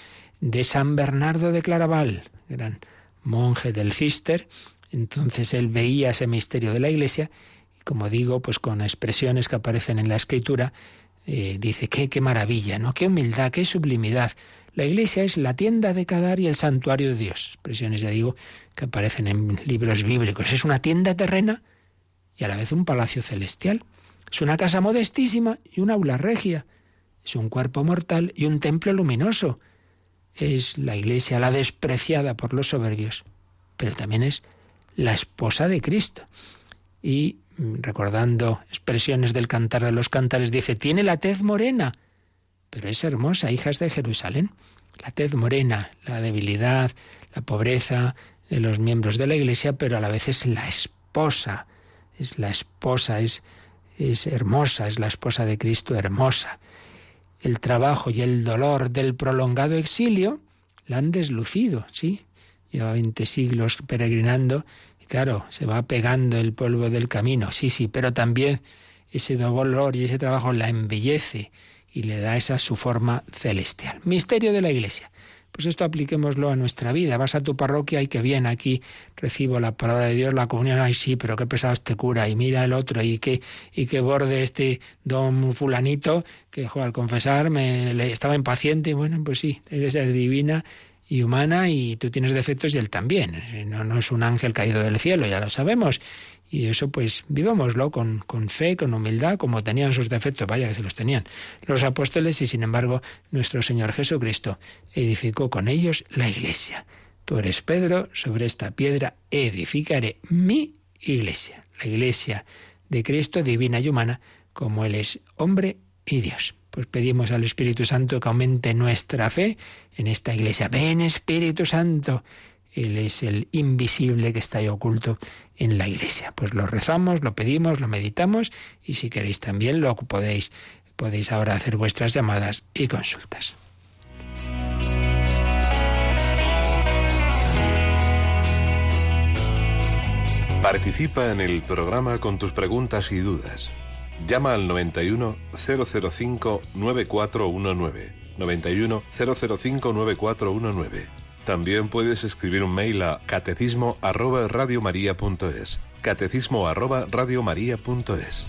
de 0.42 0.64
San 0.64 0.96
Bernardo 0.96 1.50
de 1.50 1.62
Claraval, 1.62 2.24
gran 2.50 2.78
monje 3.24 3.72
del 3.72 3.94
Cister, 3.94 4.48
entonces 4.92 5.54
él 5.54 5.68
veía 5.68 6.10
ese 6.10 6.26
misterio 6.26 6.74
de 6.74 6.80
la 6.80 6.90
Iglesia 6.90 7.30
y 7.74 7.82
como 7.84 8.10
digo, 8.10 8.40
pues 8.40 8.58
con 8.58 8.82
expresiones 8.82 9.48
que 9.48 9.56
aparecen 9.56 9.98
en 9.98 10.10
la 10.10 10.16
Escritura, 10.16 10.74
eh, 11.26 11.56
dice, 11.58 11.88
qué, 11.88 12.10
qué 12.10 12.20
maravilla, 12.20 12.78
¿no? 12.78 12.92
Qué 12.92 13.06
humildad, 13.06 13.50
qué 13.50 13.64
sublimidad. 13.64 14.32
La 14.76 14.84
Iglesia 14.84 15.24
es 15.24 15.36
la 15.38 15.56
tienda 15.56 15.94
de 15.94 16.06
Cadar 16.06 16.38
y 16.38 16.46
el 16.46 16.54
santuario 16.54 17.08
de 17.08 17.16
Dios. 17.16 17.48
Expresiones, 17.54 18.02
ya 18.02 18.10
digo, 18.10 18.36
que 18.74 18.84
aparecen 18.84 19.26
en 19.26 19.58
libros 19.64 20.04
bíblicos. 20.04 20.52
Es 20.52 20.64
una 20.64 20.80
tienda 20.80 21.16
terrena 21.16 21.62
y 22.36 22.44
a 22.44 22.48
la 22.48 22.56
vez 22.56 22.72
un 22.72 22.84
palacio 22.84 23.22
celestial. 23.22 23.82
Es 24.30 24.42
una 24.42 24.58
casa 24.58 24.82
modestísima 24.82 25.58
y 25.64 25.80
una 25.80 25.94
aula 25.94 26.18
regia. 26.18 26.66
Es 27.24 27.36
un 27.36 27.48
cuerpo 27.48 27.84
mortal 27.84 28.32
y 28.36 28.44
un 28.44 28.60
templo 28.60 28.92
luminoso 28.92 29.58
es 30.34 30.76
la 30.76 30.94
iglesia 30.94 31.40
la 31.40 31.50
despreciada 31.50 32.36
por 32.36 32.52
los 32.52 32.68
soberbios, 32.68 33.24
pero 33.76 33.94
también 33.94 34.22
es 34.22 34.42
la 34.94 35.14
esposa 35.14 35.68
de 35.68 35.80
Cristo. 35.80 36.22
Y 37.02 37.38
mm, 37.56 37.76
recordando 37.80 38.60
expresiones 38.68 39.32
del 39.32 39.48
cantar 39.48 39.84
de 39.84 39.92
los 39.92 40.08
cantares, 40.08 40.50
dice, 40.50 40.76
tiene 40.76 41.02
la 41.02 41.16
tez 41.16 41.42
morena, 41.42 41.94
pero 42.70 42.88
es 42.88 43.02
hermosa, 43.04 43.50
hijas 43.50 43.78
de 43.78 43.90
Jerusalén. 43.90 44.50
La 45.02 45.10
tez 45.10 45.34
morena, 45.34 45.90
la 46.06 46.20
debilidad, 46.20 46.90
la 47.34 47.42
pobreza 47.42 48.14
de 48.48 48.60
los 48.60 48.78
miembros 48.78 49.18
de 49.18 49.26
la 49.26 49.34
iglesia, 49.34 49.74
pero 49.74 49.96
a 49.96 50.00
la 50.00 50.08
vez 50.08 50.28
es 50.28 50.46
la 50.46 50.66
esposa, 50.68 51.66
es 52.18 52.38
la 52.38 52.48
esposa, 52.48 53.20
es, 53.20 53.42
es 53.98 54.26
hermosa, 54.26 54.88
es 54.88 54.98
la 54.98 55.06
esposa 55.06 55.44
de 55.44 55.58
Cristo 55.58 55.94
hermosa 55.94 56.58
el 57.40 57.60
trabajo 57.60 58.10
y 58.10 58.22
el 58.22 58.44
dolor 58.44 58.90
del 58.90 59.14
prolongado 59.14 59.76
exilio 59.76 60.40
la 60.86 60.98
han 60.98 61.10
deslucido, 61.10 61.86
¿sí? 61.92 62.24
Lleva 62.72 62.92
20 62.92 63.26
siglos 63.26 63.78
peregrinando 63.86 64.64
y 65.00 65.06
claro, 65.06 65.46
se 65.48 65.66
va 65.66 65.82
pegando 65.82 66.38
el 66.38 66.52
polvo 66.52 66.90
del 66.90 67.08
camino, 67.08 67.52
sí, 67.52 67.70
sí, 67.70 67.88
pero 67.88 68.12
también 68.12 68.60
ese 69.12 69.36
dolor 69.36 69.96
y 69.96 70.04
ese 70.04 70.18
trabajo 70.18 70.52
la 70.52 70.68
embellece 70.68 71.52
y 71.96 72.02
le 72.02 72.20
da 72.20 72.36
esa 72.36 72.58
su 72.58 72.76
forma 72.76 73.24
celestial. 73.32 74.00
Misterio 74.04 74.52
de 74.52 74.60
la 74.60 74.70
Iglesia. 74.70 75.10
Pues 75.50 75.64
esto 75.64 75.82
apliquémoslo 75.82 76.50
a 76.50 76.56
nuestra 76.56 76.92
vida. 76.92 77.16
Vas 77.16 77.34
a 77.34 77.40
tu 77.40 77.56
parroquia 77.56 78.02
y 78.02 78.06
que 78.06 78.20
bien, 78.20 78.44
aquí 78.44 78.82
recibo 79.16 79.60
la 79.60 79.72
palabra 79.72 80.04
de 80.04 80.14
Dios, 80.14 80.34
la 80.34 80.46
comunión, 80.46 80.78
ay 80.78 80.92
sí, 80.92 81.16
pero 81.16 81.36
qué 81.36 81.46
pesado 81.46 81.72
este 81.72 81.96
cura, 81.96 82.28
y 82.28 82.36
mira 82.36 82.62
el 82.64 82.74
otro, 82.74 83.02
y 83.02 83.18
qué, 83.18 83.40
y 83.72 83.86
qué 83.86 84.00
borde 84.00 84.42
este 84.42 84.80
don 85.04 85.54
fulanito, 85.54 86.26
que 86.50 86.68
al 86.74 86.92
confesar 86.92 87.48
me 87.48 87.94
le, 87.94 88.12
estaba 88.12 88.34
impaciente, 88.34 88.92
bueno, 88.92 89.24
pues 89.24 89.38
sí, 89.38 89.62
eres 89.70 89.94
divina 90.12 90.66
y 91.08 91.22
humana 91.22 91.68
y 91.68 91.96
tú 91.96 92.10
tienes 92.10 92.32
defectos 92.32 92.74
y 92.74 92.78
él 92.78 92.90
también. 92.90 93.42
No, 93.68 93.84
no 93.84 93.98
es 93.98 94.10
un 94.10 94.22
ángel 94.22 94.52
caído 94.52 94.82
del 94.82 94.98
cielo, 94.98 95.26
ya 95.26 95.40
lo 95.40 95.50
sabemos. 95.50 96.00
Y 96.50 96.66
eso 96.66 96.88
pues 96.88 97.24
vivámoslo 97.28 97.90
con, 97.90 98.22
con 98.26 98.48
fe, 98.48 98.76
con 98.76 98.94
humildad, 98.94 99.36
como 99.36 99.64
tenían 99.64 99.92
sus 99.92 100.08
defectos, 100.08 100.46
vaya 100.46 100.68
que 100.68 100.74
se 100.74 100.82
los 100.82 100.94
tenían 100.94 101.24
los 101.62 101.82
apóstoles 101.82 102.40
y 102.40 102.46
sin 102.46 102.62
embargo 102.62 103.02
nuestro 103.30 103.62
Señor 103.62 103.92
Jesucristo 103.92 104.58
edificó 104.94 105.50
con 105.50 105.68
ellos 105.68 106.04
la 106.10 106.28
iglesia. 106.28 106.86
Tú 107.24 107.38
eres 107.38 107.62
Pedro, 107.62 108.08
sobre 108.12 108.46
esta 108.46 108.70
piedra 108.70 109.14
edificaré 109.30 110.18
mi 110.30 110.76
iglesia, 111.00 111.64
la 111.80 111.86
iglesia 111.86 112.44
de 112.88 113.02
Cristo 113.02 113.42
divina 113.42 113.80
y 113.80 113.88
humana, 113.88 114.20
como 114.52 114.84
Él 114.84 114.94
es 114.94 115.20
hombre 115.34 115.78
y 116.04 116.20
Dios. 116.20 116.54
Pues 116.76 116.86
pedimos 116.88 117.30
al 117.30 117.42
Espíritu 117.42 117.86
Santo 117.86 118.20
que 118.20 118.28
aumente 118.28 118.74
nuestra 118.74 119.30
fe 119.30 119.56
en 119.96 120.06
esta 120.08 120.34
iglesia. 120.34 120.68
Ven 120.68 121.00
Espíritu 121.00 121.64
Santo. 121.64 122.22
Él 122.74 122.98
es 122.98 123.22
el 123.22 123.48
invisible 123.52 124.30
que 124.34 124.40
está 124.40 124.58
ahí 124.58 124.68
oculto 124.68 125.18
en 125.56 125.78
la 125.78 125.88
iglesia. 125.88 126.32
Pues 126.32 126.52
lo 126.52 126.66
rezamos, 126.66 127.22
lo 127.22 127.34
pedimos, 127.34 127.80
lo 127.80 127.88
meditamos 127.88 128.52
y 128.84 128.92
si 128.92 129.08
queréis 129.08 129.40
también 129.40 129.80
lo 129.80 129.96
podéis, 129.96 130.52
podéis 130.96 131.32
ahora 131.32 131.54
hacer 131.54 131.78
vuestras 131.78 132.12
llamadas 132.12 132.64
y 132.74 132.88
consultas. 132.88 133.56
Participa 140.60 141.32
en 141.32 141.40
el 141.40 141.62
programa 141.62 142.18
con 142.18 142.38
tus 142.38 142.52
preguntas 142.52 143.10
y 143.12 143.20
dudas. 143.20 143.70
Llama 144.26 144.54
al 144.54 144.66
91 144.66 145.36
005 145.52 146.62
9419. 146.74 148.12
91 148.38 149.02
005 149.16 149.92
9419 149.92 151.26
también 151.46 151.88
puedes 151.88 152.24
escribir 152.24 152.64
un 152.64 152.74
mail 152.74 153.00
a 153.02 153.20
catecismo 153.24 153.96
arroba 154.02 154.48
radiomaria.es. 154.48 155.78
Catecismo 156.02 156.66
arroba 156.66 157.06
radiomaria.es. 157.08 158.46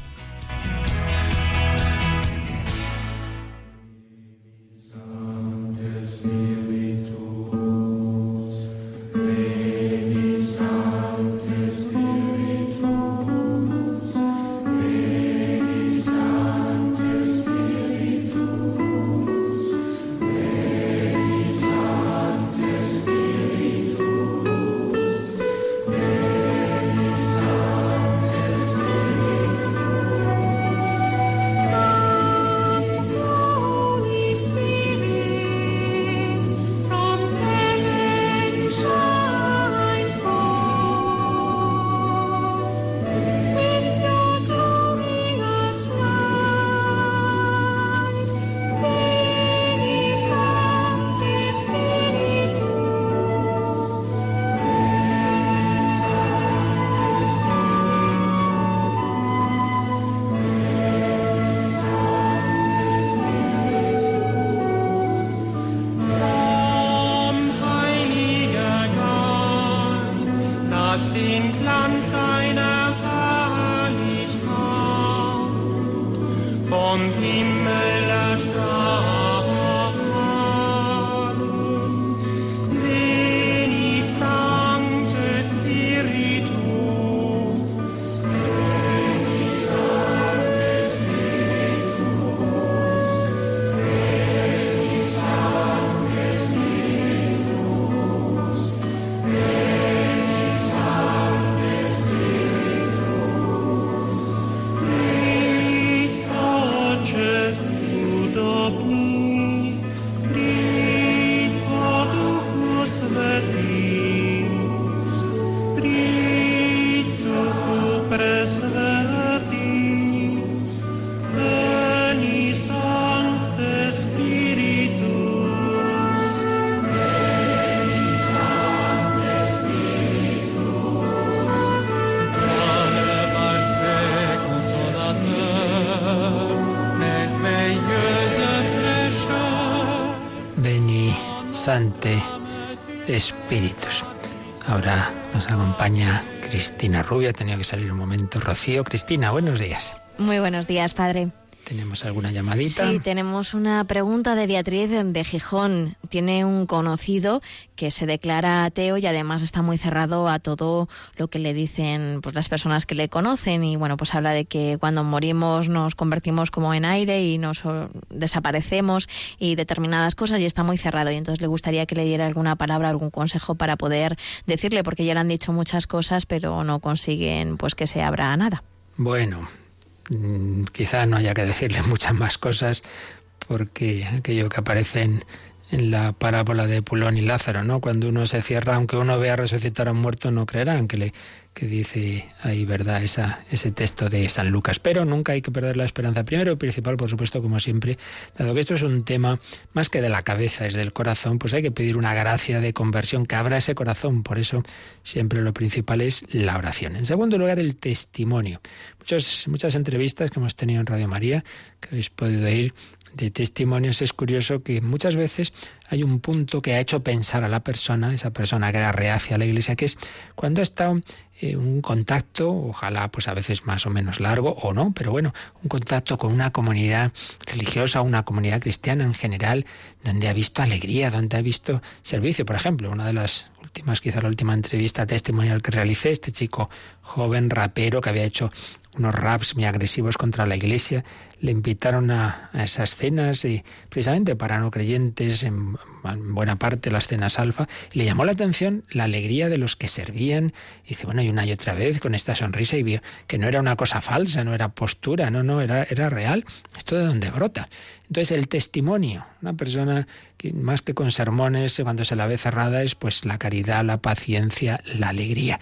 acompaña 145.88 146.22
Cristina 146.42 147.02
Rubio, 147.02 147.30
ha 147.30 147.34
tenido 147.34 147.58
que 147.58 147.64
salir 147.64 147.92
un 147.92 147.98
momento 147.98 148.40
Rocío. 148.40 148.84
Cristina, 148.84 149.32
buenos 149.32 149.60
días. 149.60 149.94
Muy 150.18 150.40
buenos 150.40 150.68
días, 150.68 150.94
padre. 150.94 151.30
¿Tenemos 151.68 152.06
alguna 152.06 152.32
llamadita? 152.32 152.90
Sí, 152.90 153.00
tenemos 153.00 153.54
una 153.54 153.84
pregunta 153.84 154.36
de 154.36 154.48
Beatriz 154.48 154.90
de 154.90 155.24
Gijón. 155.26 155.98
Tiene 156.08 156.46
un 156.46 156.66
conocido 156.66 157.42
que 157.76 157.92
se 157.92 158.06
declara 158.06 158.64
ateo 158.64 158.98
y 158.98 159.06
además 159.06 159.42
está 159.42 159.62
muy 159.62 159.78
cerrado 159.78 160.30
a 160.30 160.40
todo 160.40 160.88
lo 161.18 161.28
que 161.28 161.40
le 161.40 161.54
dicen 161.54 162.22
pues, 162.24 162.34
las 162.36 162.48
personas 162.48 162.86
que 162.86 162.96
le 162.96 163.10
conocen. 163.10 163.66
Y 163.66 163.76
bueno, 163.76 163.98
pues 163.98 164.16
habla 164.16 164.32
de 164.32 164.46
que 164.46 164.78
cuando 164.80 165.04
morimos 165.04 165.68
nos 165.68 165.94
convertimos 165.94 166.52
como 166.52 166.74
en 166.74 166.86
aire 166.86 167.22
y 167.26 167.38
nos 167.38 167.64
desaparecemos 168.10 169.10
y 169.38 169.56
determinadas 169.56 170.16
cosas 170.16 170.40
y 170.40 170.46
está 170.46 170.64
muy 170.64 170.78
cerrado. 170.78 171.12
Y 171.12 171.16
entonces 171.16 171.42
le 171.42 171.48
gustaría 171.48 171.86
que 171.86 171.96
le 171.96 172.06
diera 172.06 172.28
alguna 172.28 172.56
palabra, 172.56 172.88
algún 172.88 173.10
consejo 173.10 173.56
para 173.56 173.76
poder 173.76 174.16
decirle, 174.46 174.86
porque 174.86 175.04
ya 175.04 175.16
le 175.16 175.20
han 175.20 175.28
dicho 175.28 175.52
muchas 175.52 175.86
cosas, 175.86 176.26
pero 176.26 176.64
no 176.64 176.80
consiguen 176.80 177.58
pues 177.58 177.76
que 177.76 177.88
se 177.88 178.02
abra 178.02 178.38
nada. 178.38 178.64
Bueno, 178.96 179.42
quizá 180.72 181.06
no 181.06 181.18
haya 181.18 181.34
que 181.34 181.46
decirle 181.46 181.82
muchas 181.88 182.14
más 182.14 182.38
cosas 182.38 182.84
porque 183.48 184.06
aquello 184.06 184.50
que 184.50 184.60
aparece 184.60 185.02
en, 185.02 185.24
la 185.70 186.14
parábola 186.14 186.66
de 186.66 186.82
Pulón 186.82 187.18
y 187.18 187.22
Lázaro, 187.22 187.62
¿no? 187.62 187.82
Cuando 187.82 188.08
uno 188.08 188.26
se 188.26 188.42
cierra, 188.42 188.76
aunque 188.76 188.96
uno 188.96 189.20
vea 189.20 189.36
resucitar 189.36 189.90
a 189.90 189.92
un 189.92 190.00
muerto, 190.00 190.32
no 190.32 190.46
creerán 190.46 190.88
que 190.88 190.96
le 190.96 191.14
que 191.58 191.66
dice 191.66 192.30
ahí, 192.44 192.66
¿verdad? 192.66 193.02
Esa, 193.02 193.40
ese 193.50 193.72
texto 193.72 194.10
de 194.10 194.30
San 194.30 194.52
Lucas. 194.52 194.78
Pero 194.78 195.06
nunca 195.06 195.34
hay 195.34 195.42
que 195.42 195.50
perder 195.50 195.76
la 195.76 195.86
esperanza. 195.86 196.24
Primero 196.24 196.56
principal, 196.60 196.98
por 196.98 197.10
supuesto, 197.10 197.42
como 197.42 197.60
siempre, 197.60 197.98
dado 198.38 198.54
que 198.54 198.60
esto 198.60 198.76
es 198.76 198.84
un 198.84 199.04
tema 199.04 199.40
más 199.74 199.90
que 199.90 200.00
de 200.00 200.10
la 200.10 200.22
cabeza, 200.22 200.68
es 200.68 200.76
del 200.76 200.94
corazón, 200.94 201.40
pues 201.40 201.56
hay 201.56 201.64
que 201.64 201.72
pedir 201.72 201.98
una 201.98 202.14
gracia 202.14 202.60
de 202.60 202.74
conversión 202.74 203.26
que 203.26 203.36
abra 203.36 203.58
ese 203.58 203.74
corazón. 203.74 204.22
Por 204.22 204.38
eso 204.38 204.62
siempre 205.02 205.42
lo 205.42 205.52
principal 205.52 206.02
es 206.02 206.24
la 206.30 206.58
oración. 206.58 206.96
En 206.96 207.06
segundo 207.06 207.40
lugar, 207.40 207.58
el 207.58 207.76
testimonio. 207.76 208.62
Muchos, 209.10 209.48
muchas 209.48 209.76
entrevistas 209.76 210.30
que 210.30 210.38
hemos 210.38 210.54
tenido 210.58 210.82
en 210.82 210.86
Radio 210.86 211.08
María, 211.08 211.46
que 211.80 211.88
habéis 211.92 212.10
podido 212.10 212.50
ir 212.50 212.74
de 213.14 213.32
testimonios, 213.32 214.02
es 214.02 214.12
curioso 214.12 214.64
que 214.64 214.82
muchas 214.82 215.16
veces 215.16 215.54
hay 215.90 216.04
un 216.04 216.20
punto 216.20 216.62
que 216.62 216.74
ha 216.74 216.82
hecho 216.82 217.02
pensar 217.04 217.46
a 217.46 217.48
la 217.48 217.62
persona, 217.62 218.14
esa 218.14 218.32
persona 218.32 218.70
que 218.70 218.80
era 218.80 218.92
reacia 218.92 219.38
a 219.38 219.40
la 219.40 219.46
iglesia, 219.46 219.78
que 219.78 219.86
es 219.86 219.98
cuando 220.36 220.60
ha 220.60 220.64
estado 220.64 221.02
eh, 221.40 221.56
un 221.56 221.82
contacto, 221.82 222.52
ojalá 222.52 223.10
pues 223.10 223.30
a 223.30 223.34
veces 223.34 223.66
más 223.66 223.86
o 223.86 223.90
menos 223.90 224.20
largo 224.20 224.58
o 224.62 224.74
no, 224.74 224.92
pero 224.94 225.12
bueno, 225.12 225.34
un 225.64 225.70
contacto 225.70 226.18
con 226.18 226.34
una 226.34 226.52
comunidad 226.52 227.14
religiosa, 227.46 228.02
una 228.02 228.26
comunidad 228.26 228.60
cristiana 228.60 229.06
en 229.06 229.14
general, 229.14 229.66
donde 230.04 230.28
ha 230.28 230.34
visto 230.34 230.62
alegría, 230.62 231.12
donde 231.12 231.38
ha 231.38 231.42
visto 231.42 231.82
servicio. 232.02 232.44
Por 232.44 232.58
ejemplo, 232.58 232.92
una 232.92 233.06
de 233.06 233.14
las 233.14 233.52
últimas, 233.62 234.02
quizá 234.02 234.20
la 234.20 234.28
última 234.30 234.54
entrevista 234.54 235.06
testimonial 235.06 235.62
que 235.62 235.72
realicé, 235.72 236.10
este 236.10 236.32
chico 236.32 236.70
joven 237.02 237.50
rapero 237.50 238.02
que 238.02 238.10
había 238.10 238.24
hecho 238.24 238.52
unos 238.98 239.16
raps 239.16 239.56
muy 239.56 239.66
agresivos 239.66 240.18
contra 240.18 240.46
la 240.46 240.56
iglesia, 240.56 241.04
le 241.40 241.52
invitaron 241.52 242.12
a, 242.12 242.50
esas 242.54 242.96
cenas 242.96 243.46
y 243.46 243.64
precisamente 243.90 244.36
para 244.36 244.60
no 244.60 244.72
creyentes, 244.72 245.44
en, 245.44 245.78
buena 246.34 246.58
parte 246.58 246.92
las 246.92 247.08
cenas 247.08 247.40
alfa, 247.40 247.68
y 247.92 248.00
le 248.00 248.06
llamó 248.06 248.26
la 248.26 248.32
atención 248.32 248.84
la 248.90 249.04
alegría 249.04 249.50
de 249.50 249.58
los 249.58 249.76
que 249.76 249.88
servían. 249.88 250.54
Y 250.86 250.90
dice, 250.90 251.06
bueno, 251.06 251.22
y 251.22 251.30
una 251.30 251.46
y 251.46 251.52
otra 251.52 251.74
vez 251.74 252.00
con 252.00 252.16
esta 252.16 252.36
sonrisa 252.36 252.78
y 252.78 252.84
vio 252.84 253.02
que 253.28 253.38
no 253.38 253.48
era 253.48 253.60
una 253.60 253.76
cosa 253.76 254.02
falsa, 254.02 254.44
no 254.44 254.54
era 254.54 254.70
postura, 254.70 255.30
no, 255.30 255.44
no, 255.44 255.62
era, 255.62 255.84
era 255.84 256.10
real. 256.10 256.46
Esto 256.78 256.98
de 256.98 257.06
donde 257.06 257.30
brota. 257.30 257.70
Entonces 258.08 258.38
el 258.38 258.48
testimonio, 258.48 259.26
una 259.42 259.54
persona 259.54 260.08
más 260.54 260.82
que 260.82 260.94
con 260.94 261.12
sermones, 261.12 261.80
cuando 261.84 262.06
se 262.06 262.16
la 262.16 262.28
ve 262.28 262.38
cerrada, 262.38 262.84
es 262.84 262.96
pues 262.96 263.26
la 263.26 263.38
caridad, 263.38 263.84
la 263.84 263.98
paciencia, 263.98 264.82
la 264.86 265.10
alegría. 265.10 265.60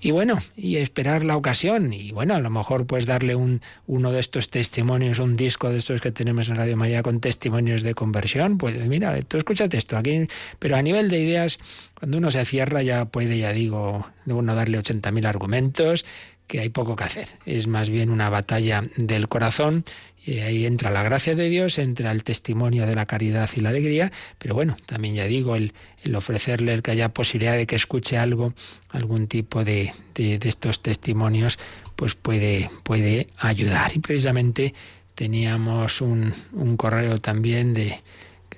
Y 0.00 0.10
bueno, 0.10 0.38
y 0.56 0.76
esperar 0.76 1.24
la 1.24 1.36
ocasión. 1.36 1.92
Y 1.92 2.12
bueno, 2.12 2.34
a 2.34 2.40
lo 2.40 2.50
mejor 2.50 2.86
pues 2.86 3.06
darle 3.06 3.34
un, 3.34 3.60
uno 3.86 4.12
de 4.12 4.20
estos 4.20 4.50
testimonios, 4.50 5.18
un 5.18 5.36
disco 5.36 5.70
de 5.70 5.78
estos 5.78 6.00
que 6.00 6.12
tenemos 6.12 6.48
en 6.48 6.56
Radio 6.56 6.76
María 6.76 7.02
con 7.02 7.20
testimonios 7.20 7.82
de 7.82 7.94
conversión. 7.94 8.58
Pues 8.58 8.76
mira, 8.86 9.20
tú 9.22 9.36
escúchate 9.36 9.76
esto 9.76 9.96
aquí. 9.96 10.26
Pero 10.58 10.76
a 10.76 10.82
nivel 10.82 11.08
de 11.08 11.20
ideas, 11.20 11.58
cuando 11.94 12.18
uno 12.18 12.30
se 12.30 12.44
cierra 12.44 12.82
ya 12.82 13.04
puede, 13.04 13.38
ya 13.38 13.52
digo, 13.52 14.06
de 14.24 14.34
uno 14.34 14.54
darle 14.54 14.78
80.000 14.78 15.26
argumentos 15.26 16.04
que 16.46 16.60
hay 16.60 16.68
poco 16.68 16.96
que 16.96 17.04
hacer. 17.04 17.28
Es 17.46 17.66
más 17.66 17.90
bien 17.90 18.10
una 18.10 18.28
batalla 18.28 18.84
del 18.96 19.28
corazón 19.28 19.84
y 20.24 20.38
ahí 20.38 20.66
entra 20.66 20.90
la 20.90 21.02
gracia 21.02 21.34
de 21.34 21.48
Dios, 21.48 21.78
entra 21.78 22.12
el 22.12 22.22
testimonio 22.22 22.86
de 22.86 22.94
la 22.94 23.06
caridad 23.06 23.50
y 23.56 23.60
la 23.60 23.70
alegría, 23.70 24.12
pero 24.38 24.54
bueno, 24.54 24.76
también 24.86 25.16
ya 25.16 25.26
digo, 25.26 25.56
el, 25.56 25.72
ofrecerle 26.14 26.74
el 26.74 26.82
que 26.82 26.92
haya 26.92 27.08
posibilidad 27.08 27.56
de 27.56 27.66
que 27.66 27.74
escuche 27.74 28.18
algo, 28.18 28.54
algún 28.90 29.26
tipo 29.26 29.64
de, 29.64 29.92
de, 30.14 30.38
estos 30.44 30.80
testimonios, 30.80 31.58
pues 31.96 32.14
puede, 32.14 32.70
puede 32.84 33.26
ayudar. 33.36 33.96
Y 33.96 33.98
precisamente 33.98 34.74
teníamos 35.16 36.00
un, 36.00 36.32
un 36.52 36.76
correo 36.76 37.18
también 37.18 37.74
de 37.74 37.98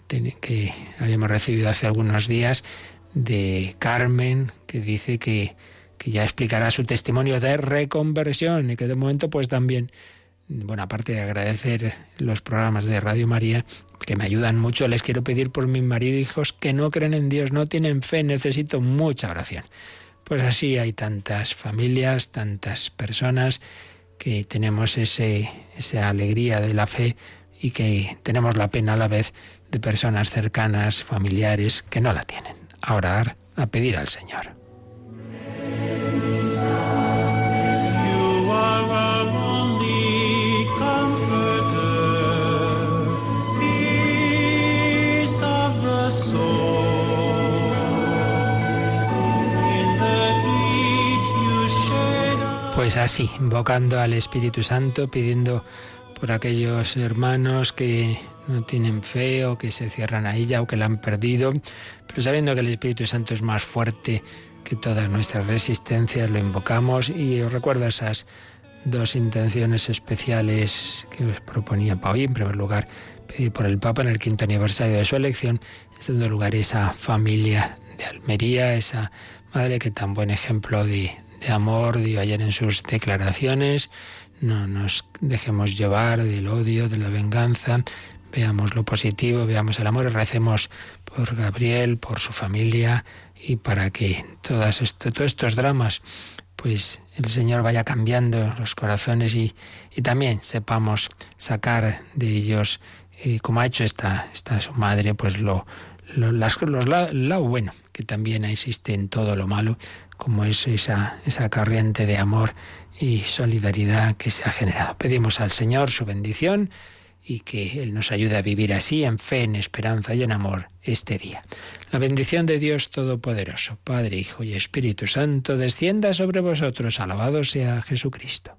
que, 0.06 0.36
que 0.40 0.74
habíamos 0.98 1.30
recibido 1.30 1.70
hace 1.70 1.86
algunos 1.86 2.28
días 2.28 2.62
de 3.14 3.74
Carmen, 3.78 4.50
que 4.66 4.80
dice 4.80 5.18
que, 5.18 5.56
que 6.04 6.10
ya 6.10 6.22
explicará 6.22 6.70
su 6.70 6.84
testimonio 6.84 7.40
de 7.40 7.56
reconversión 7.56 8.70
y 8.70 8.76
que 8.76 8.86
de 8.86 8.94
momento 8.94 9.30
pues 9.30 9.48
también 9.48 9.90
bueno, 10.48 10.82
aparte 10.82 11.12
de 11.12 11.22
agradecer 11.22 11.94
los 12.18 12.42
programas 12.42 12.84
de 12.84 13.00
Radio 13.00 13.26
María, 13.26 13.64
que 14.04 14.14
me 14.14 14.24
ayudan 14.24 14.58
mucho, 14.58 14.86
les 14.86 15.02
quiero 15.02 15.24
pedir 15.24 15.50
por 15.50 15.66
mi 15.66 15.80
marido 15.80 16.18
y 16.18 16.20
hijos 16.20 16.52
que 16.52 16.74
no 16.74 16.90
creen 16.90 17.14
en 17.14 17.30
Dios, 17.30 17.52
no 17.52 17.64
tienen 17.66 18.02
fe, 18.02 18.22
necesito 18.22 18.82
mucha 18.82 19.30
oración. 19.30 19.64
Pues 20.24 20.42
así 20.42 20.76
hay 20.76 20.92
tantas 20.92 21.54
familias, 21.54 22.28
tantas 22.28 22.90
personas 22.90 23.62
que 24.18 24.44
tenemos 24.44 24.98
ese, 24.98 25.50
esa 25.78 26.10
alegría 26.10 26.60
de 26.60 26.74
la 26.74 26.86
fe 26.86 27.16
y 27.58 27.70
que 27.70 28.18
tenemos 28.22 28.58
la 28.58 28.68
pena 28.68 28.92
a 28.92 28.96
la 28.96 29.08
vez 29.08 29.32
de 29.70 29.80
personas 29.80 30.28
cercanas, 30.28 31.02
familiares, 31.02 31.82
que 31.82 32.02
no 32.02 32.12
la 32.12 32.24
tienen. 32.24 32.56
A 32.82 32.94
orar, 32.94 33.38
a 33.56 33.66
pedir 33.66 33.96
al 33.96 34.08
Señor. 34.08 34.53
Pues 52.84 52.98
así, 52.98 53.30
invocando 53.40 53.98
al 53.98 54.12
Espíritu 54.12 54.62
Santo, 54.62 55.08
pidiendo 55.08 55.64
por 56.20 56.30
aquellos 56.30 56.98
hermanos 56.98 57.72
que 57.72 58.18
no 58.46 58.62
tienen 58.62 59.02
fe 59.02 59.46
o 59.46 59.56
que 59.56 59.70
se 59.70 59.88
cierran 59.88 60.26
a 60.26 60.36
ella 60.36 60.60
o 60.60 60.66
que 60.66 60.76
la 60.76 60.84
han 60.84 61.00
perdido, 61.00 61.50
pero 62.06 62.20
sabiendo 62.20 62.54
que 62.54 62.60
el 62.60 62.66
Espíritu 62.66 63.06
Santo 63.06 63.32
es 63.32 63.40
más 63.40 63.62
fuerte 63.62 64.22
que 64.64 64.76
todas 64.76 65.08
nuestras 65.10 65.46
resistencias, 65.46 66.30
lo 66.30 66.38
invocamos 66.38 67.10
y 67.10 67.40
os 67.42 67.52
recuerdo 67.52 67.86
esas 67.86 68.26
dos 68.84 69.16
intenciones 69.16 69.88
especiales 69.88 71.06
que 71.10 71.24
os 71.24 71.40
proponía 71.40 71.96
para 71.96 72.14
hoy. 72.14 72.24
En 72.24 72.34
primer 72.34 72.56
lugar, 72.56 72.88
pedir 73.26 73.52
por 73.52 73.66
el 73.66 73.78
Papa 73.78 74.02
en 74.02 74.08
el 74.08 74.18
quinto 74.18 74.44
aniversario 74.44 74.96
de 74.96 75.04
su 75.04 75.16
elección. 75.16 75.60
En 75.96 76.02
segundo 76.02 76.28
lugar, 76.28 76.54
esa 76.54 76.90
familia 76.90 77.78
de 77.98 78.04
Almería, 78.04 78.74
esa 78.74 79.12
madre 79.54 79.78
que 79.78 79.90
tan 79.90 80.14
buen 80.14 80.30
ejemplo 80.30 80.84
de, 80.84 81.16
de 81.40 81.52
amor 81.52 81.98
dio 81.98 82.20
ayer 82.20 82.40
en 82.40 82.52
sus 82.52 82.82
declaraciones. 82.82 83.90
No 84.40 84.66
nos 84.66 85.04
dejemos 85.20 85.76
llevar 85.76 86.22
del 86.22 86.48
odio, 86.48 86.88
de 86.88 86.98
la 86.98 87.08
venganza. 87.08 87.78
Veamos 88.32 88.74
lo 88.74 88.82
positivo, 88.82 89.46
veamos 89.46 89.78
el 89.78 89.86
amor 89.86 90.06
y 90.06 90.08
recemos 90.08 90.68
por 91.04 91.36
Gabriel, 91.36 91.98
por 91.98 92.18
su 92.18 92.32
familia 92.32 93.04
y 93.46 93.56
para 93.56 93.90
que 93.90 94.24
todas 94.42 94.94
todos 94.98 95.20
estos 95.20 95.54
dramas, 95.54 96.00
pues 96.56 97.02
el 97.16 97.26
Señor 97.26 97.62
vaya 97.62 97.84
cambiando 97.84 98.54
los 98.58 98.74
corazones 98.74 99.34
y, 99.34 99.54
y 99.94 100.02
también 100.02 100.42
sepamos 100.42 101.08
sacar 101.36 102.00
de 102.14 102.28
ellos, 102.28 102.80
eh, 103.22 103.40
como 103.40 103.60
ha 103.60 103.66
hecho 103.66 103.84
esta, 103.84 104.28
esta 104.32 104.60
su 104.60 104.72
madre, 104.72 105.14
pues 105.14 105.38
lo, 105.38 105.66
los, 106.16 106.86
lado 106.88 107.42
bueno 107.44 107.72
que 107.92 108.02
también 108.02 108.44
existe 108.44 108.94
en 108.94 109.08
todo 109.08 109.36
lo 109.36 109.46
malo 109.46 109.76
como 110.16 110.44
es 110.44 110.66
esa, 110.66 111.18
esa 111.26 111.50
corriente 111.50 112.06
de 112.06 112.18
amor 112.18 112.54
y 112.98 113.20
solidaridad 113.20 114.16
que 114.16 114.30
se 114.30 114.44
ha 114.44 114.50
generado. 114.50 114.96
Pedimos 114.96 115.40
al 115.40 115.50
Señor 115.50 115.90
su 115.90 116.04
bendición 116.04 116.70
y 117.24 117.40
que 117.40 117.82
Él 117.82 117.94
nos 117.94 118.12
ayude 118.12 118.36
a 118.36 118.42
vivir 118.42 118.72
así, 118.72 119.04
en 119.04 119.18
fe, 119.18 119.42
en 119.42 119.56
esperanza 119.56 120.14
y 120.14 120.22
en 120.22 120.32
amor, 120.32 120.68
este 120.82 121.18
día. 121.18 121.42
La 121.90 121.98
bendición 121.98 122.46
de 122.46 122.58
Dios 122.58 122.90
Todopoderoso, 122.90 123.78
Padre, 123.82 124.18
Hijo 124.18 124.42
y 124.42 124.54
Espíritu 124.54 125.06
Santo, 125.06 125.56
descienda 125.56 126.12
sobre 126.12 126.40
vosotros. 126.40 127.00
Alabado 127.00 127.44
sea 127.44 127.80
Jesucristo. 127.80 128.58